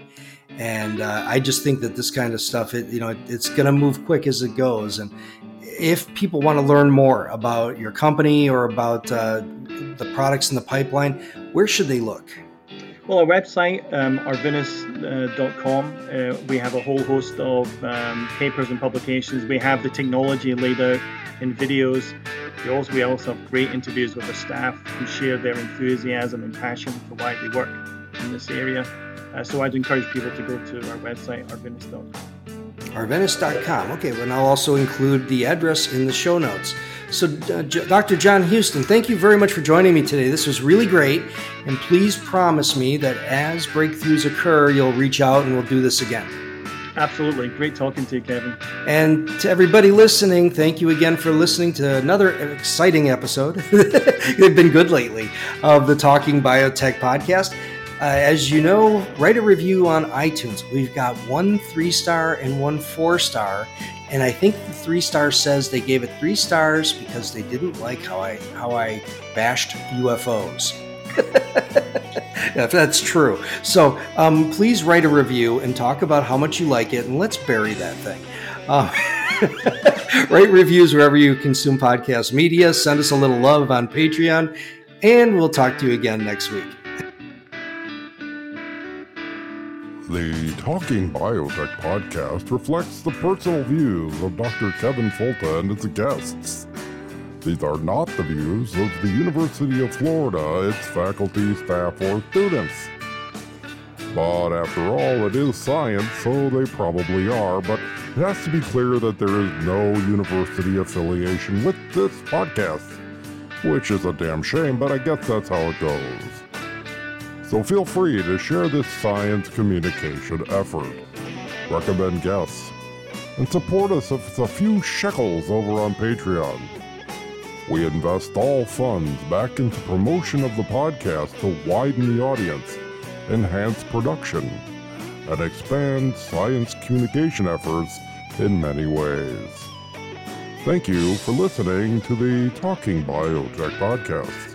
And 0.57 1.01
uh, 1.01 1.25
I 1.27 1.39
just 1.39 1.63
think 1.63 1.81
that 1.81 1.95
this 1.95 2.11
kind 2.11 2.33
of 2.33 2.39
stuff, 2.39 2.73
it, 2.73 2.87
you 2.87 2.99
know, 2.99 3.09
it, 3.09 3.17
it's 3.27 3.49
going 3.49 3.65
to 3.65 3.71
move 3.71 4.05
quick 4.05 4.27
as 4.27 4.41
it 4.41 4.55
goes. 4.55 4.99
And 4.99 5.11
if 5.61 6.13
people 6.13 6.41
want 6.41 6.59
to 6.59 6.65
learn 6.65 6.91
more 6.91 7.27
about 7.27 7.77
your 7.77 7.91
company 7.91 8.49
or 8.49 8.65
about 8.65 9.11
uh, 9.11 9.41
the 9.97 10.11
products 10.15 10.49
in 10.49 10.55
the 10.55 10.61
pipeline, 10.61 11.13
where 11.51 11.67
should 11.67 11.87
they 11.87 11.99
look? 11.99 12.29
Well, 13.07 13.19
our 13.19 13.25
website, 13.25 13.93
um, 13.93 14.17
arvinas.com, 14.19 15.95
uh, 16.11 16.37
we 16.47 16.57
have 16.57 16.73
a 16.73 16.81
whole 16.81 17.03
host 17.03 17.39
of 17.39 17.83
um, 17.83 18.27
papers 18.39 18.71
and 18.71 18.79
publications. 18.79 19.45
We 19.45 19.59
have 19.59 19.83
the 19.83 19.91
technology 19.91 20.55
laid 20.55 20.81
out 20.81 20.99
in 21.39 21.55
videos. 21.55 22.15
We 22.63 22.71
also, 22.71 22.93
we 22.93 23.03
also 23.03 23.35
have 23.35 23.51
great 23.51 23.69
interviews 23.71 24.15
with 24.15 24.25
the 24.25 24.33
staff 24.33 24.75
who 24.87 25.05
share 25.05 25.37
their 25.37 25.53
enthusiasm 25.53 26.43
and 26.43 26.55
passion 26.55 26.93
for 27.07 27.13
why 27.15 27.35
they 27.35 27.49
work 27.49 27.69
in 28.21 28.31
this 28.31 28.49
area. 28.49 28.81
Uh, 29.35 29.43
so 29.43 29.61
I'd 29.61 29.75
encourage 29.75 30.11
people 30.11 30.35
to 30.35 30.41
go 30.41 30.57
to 30.65 30.89
our 30.89 30.97
website, 30.97 31.47
arvinas.com. 31.49 32.11
Arvinas.com. 32.95 33.91
Okay, 33.91 34.13
well, 34.13 34.31
I'll 34.31 34.45
also 34.45 34.75
include 34.75 35.27
the 35.27 35.45
address 35.45 35.93
in 35.93 36.07
the 36.07 36.13
show 36.13 36.39
notes. 36.39 36.73
So, 37.11 37.27
uh, 37.53 37.63
J- 37.63 37.87
Dr. 37.87 38.17
John 38.17 38.43
Houston, 38.43 38.83
thank 38.83 39.09
you 39.09 39.15
very 39.15 39.37
much 39.37 39.53
for 39.53 39.61
joining 39.61 39.93
me 39.93 40.01
today. 40.01 40.29
This 40.29 40.47
was 40.47 40.61
really 40.61 40.85
great. 40.85 41.21
And 41.65 41.77
please 41.77 42.17
promise 42.17 42.75
me 42.75 42.97
that 42.97 43.17
as 43.17 43.67
breakthroughs 43.67 44.25
occur, 44.25 44.69
you'll 44.71 44.93
reach 44.93 45.21
out 45.21 45.43
and 45.45 45.53
we'll 45.53 45.63
do 45.63 45.81
this 45.81 46.01
again. 46.01 46.25
Absolutely. 46.97 47.49
Great 47.49 47.75
talking 47.75 48.05
to 48.05 48.15
you, 48.15 48.21
Kevin. 48.21 48.55
And 48.87 49.27
to 49.41 49.49
everybody 49.49 49.91
listening, 49.91 50.49
thank 50.49 50.79
you 50.79 50.91
again 50.91 51.17
for 51.17 51.31
listening 51.31 51.73
to 51.73 51.97
another 51.97 52.31
exciting 52.51 53.09
episode. 53.09 53.55
They've 54.39 54.55
been 54.55 54.69
good 54.69 54.91
lately 54.91 55.29
of 55.61 55.87
the 55.87 55.95
Talking 55.95 56.41
Biotech 56.41 56.99
podcast. 56.99 57.53
Uh, 58.01 58.03
as 58.03 58.51
you 58.51 58.61
know, 58.61 58.99
write 59.17 59.37
a 59.37 59.41
review 59.41 59.87
on 59.87 60.05
iTunes. 60.11 60.69
We've 60.71 60.93
got 60.93 61.15
one 61.29 61.57
three 61.57 61.91
star 61.91 62.35
and 62.35 62.59
one 62.59 62.77
four 62.77 63.17
star, 63.19 63.67
and 64.11 64.21
I 64.21 64.31
think 64.31 64.53
the 64.67 64.73
three 64.73 64.99
star 64.99 65.31
says 65.31 65.69
they 65.69 65.79
gave 65.79 66.03
it 66.03 66.11
three 66.19 66.35
stars 66.35 66.91
because 66.91 67.33
they 67.33 67.43
didn't 67.43 67.79
like 67.79 68.03
how 68.03 68.19
I 68.19 68.37
how 68.53 68.71
I 68.71 69.01
bashed 69.33 69.77
UFOs. 69.93 70.73
if 72.55 72.69
that's 72.69 72.99
true. 72.99 73.41
So 73.63 73.97
um, 74.17 74.51
please 74.51 74.83
write 74.83 75.05
a 75.05 75.09
review 75.09 75.59
and 75.59 75.73
talk 75.73 76.01
about 76.01 76.25
how 76.25 76.35
much 76.35 76.59
you 76.59 76.67
like 76.67 76.93
it, 76.93 77.05
and 77.05 77.17
let's 77.17 77.37
bury 77.37 77.75
that 77.75 77.95
thing. 77.97 78.21
Uh, 78.67 78.91
write 80.29 80.49
reviews 80.49 80.93
wherever 80.93 81.15
you 81.15 81.35
consume 81.35 81.77
podcast 81.77 82.33
media. 82.33 82.73
Send 82.73 82.99
us 82.99 83.11
a 83.11 83.15
little 83.15 83.39
love 83.39 83.71
on 83.71 83.87
Patreon, 83.87 84.57
and 85.01 85.35
we'll 85.35 85.47
talk 85.47 85.77
to 85.77 85.87
you 85.87 85.93
again 85.93 86.25
next 86.25 86.51
week. 86.51 86.65
The 90.07 90.53
Talking 90.59 91.09
Biotech 91.09 91.77
podcast 91.77 92.51
reflects 92.51 93.01
the 93.01 93.09
personal 93.09 93.63
views 93.63 94.13
of 94.21 94.37
Dr. 94.37 94.71
Kevin 94.73 95.09
Folta 95.09 95.61
and 95.61 95.71
its 95.71 95.87
guests. 95.87 96.67
These 97.39 97.63
are 97.63 97.79
not 97.79 98.05
the 98.09 98.21
views 98.21 98.75
of 98.75 98.91
the 99.01 99.07
University 99.07 99.83
of 99.83 99.95
Florida, 99.95 100.69
its 100.69 100.77
faculty, 100.89 101.55
staff, 101.55 101.99
or 102.01 102.21
students. 102.29 102.87
But 104.13 104.53
after 104.53 104.89
all, 104.89 105.25
it 105.25 105.35
is 105.35 105.55
science, 105.55 106.11
so 106.23 106.51
they 106.51 106.69
probably 106.69 107.27
are, 107.27 107.59
but 107.61 107.79
it 107.79 108.21
has 108.21 108.43
to 108.43 108.51
be 108.51 108.61
clear 108.61 108.99
that 108.99 109.17
there 109.17 109.41
is 109.41 109.65
no 109.65 109.91
university 110.07 110.77
affiliation 110.77 111.63
with 111.65 111.75
this 111.93 112.11
podcast, 112.29 112.91
which 113.63 113.89
is 113.89 114.05
a 114.05 114.13
damn 114.13 114.43
shame, 114.43 114.77
but 114.77 114.91
I 114.91 114.99
guess 114.99 115.27
that's 115.27 115.49
how 115.49 115.61
it 115.61 115.79
goes. 115.79 116.44
So 117.47 117.61
feel 117.61 117.85
free 117.85 118.23
to 118.23 118.37
share 118.39 118.67
this 118.67 118.87
science 118.87 119.49
communication 119.49 120.43
effort, 120.49 120.91
recommend 121.69 122.23
guests, 122.23 122.71
and 123.37 123.47
support 123.47 123.91
us 123.91 124.09
with 124.09 124.39
a 124.39 124.47
few 124.47 124.81
shekels 124.81 125.51
over 125.51 125.73
on 125.81 125.93
Patreon. 125.93 126.59
We 127.69 127.85
invest 127.85 128.35
all 128.35 128.65
funds 128.65 129.21
back 129.29 129.59
into 129.59 129.79
promotion 129.81 130.43
of 130.43 130.55
the 130.55 130.63
podcast 130.63 131.39
to 131.41 131.69
widen 131.69 132.17
the 132.17 132.23
audience, 132.23 132.77
enhance 133.29 133.83
production, 133.85 134.49
and 135.29 135.39
expand 135.39 136.15
science 136.15 136.75
communication 136.83 137.47
efforts 137.47 137.99
in 138.39 138.59
many 138.59 138.87
ways. 138.87 139.49
Thank 140.63 140.87
you 140.87 141.13
for 141.15 141.31
listening 141.31 142.01
to 142.01 142.15
the 142.15 142.49
Talking 142.59 143.03
Biotech 143.05 143.77
podcast. 143.77 144.54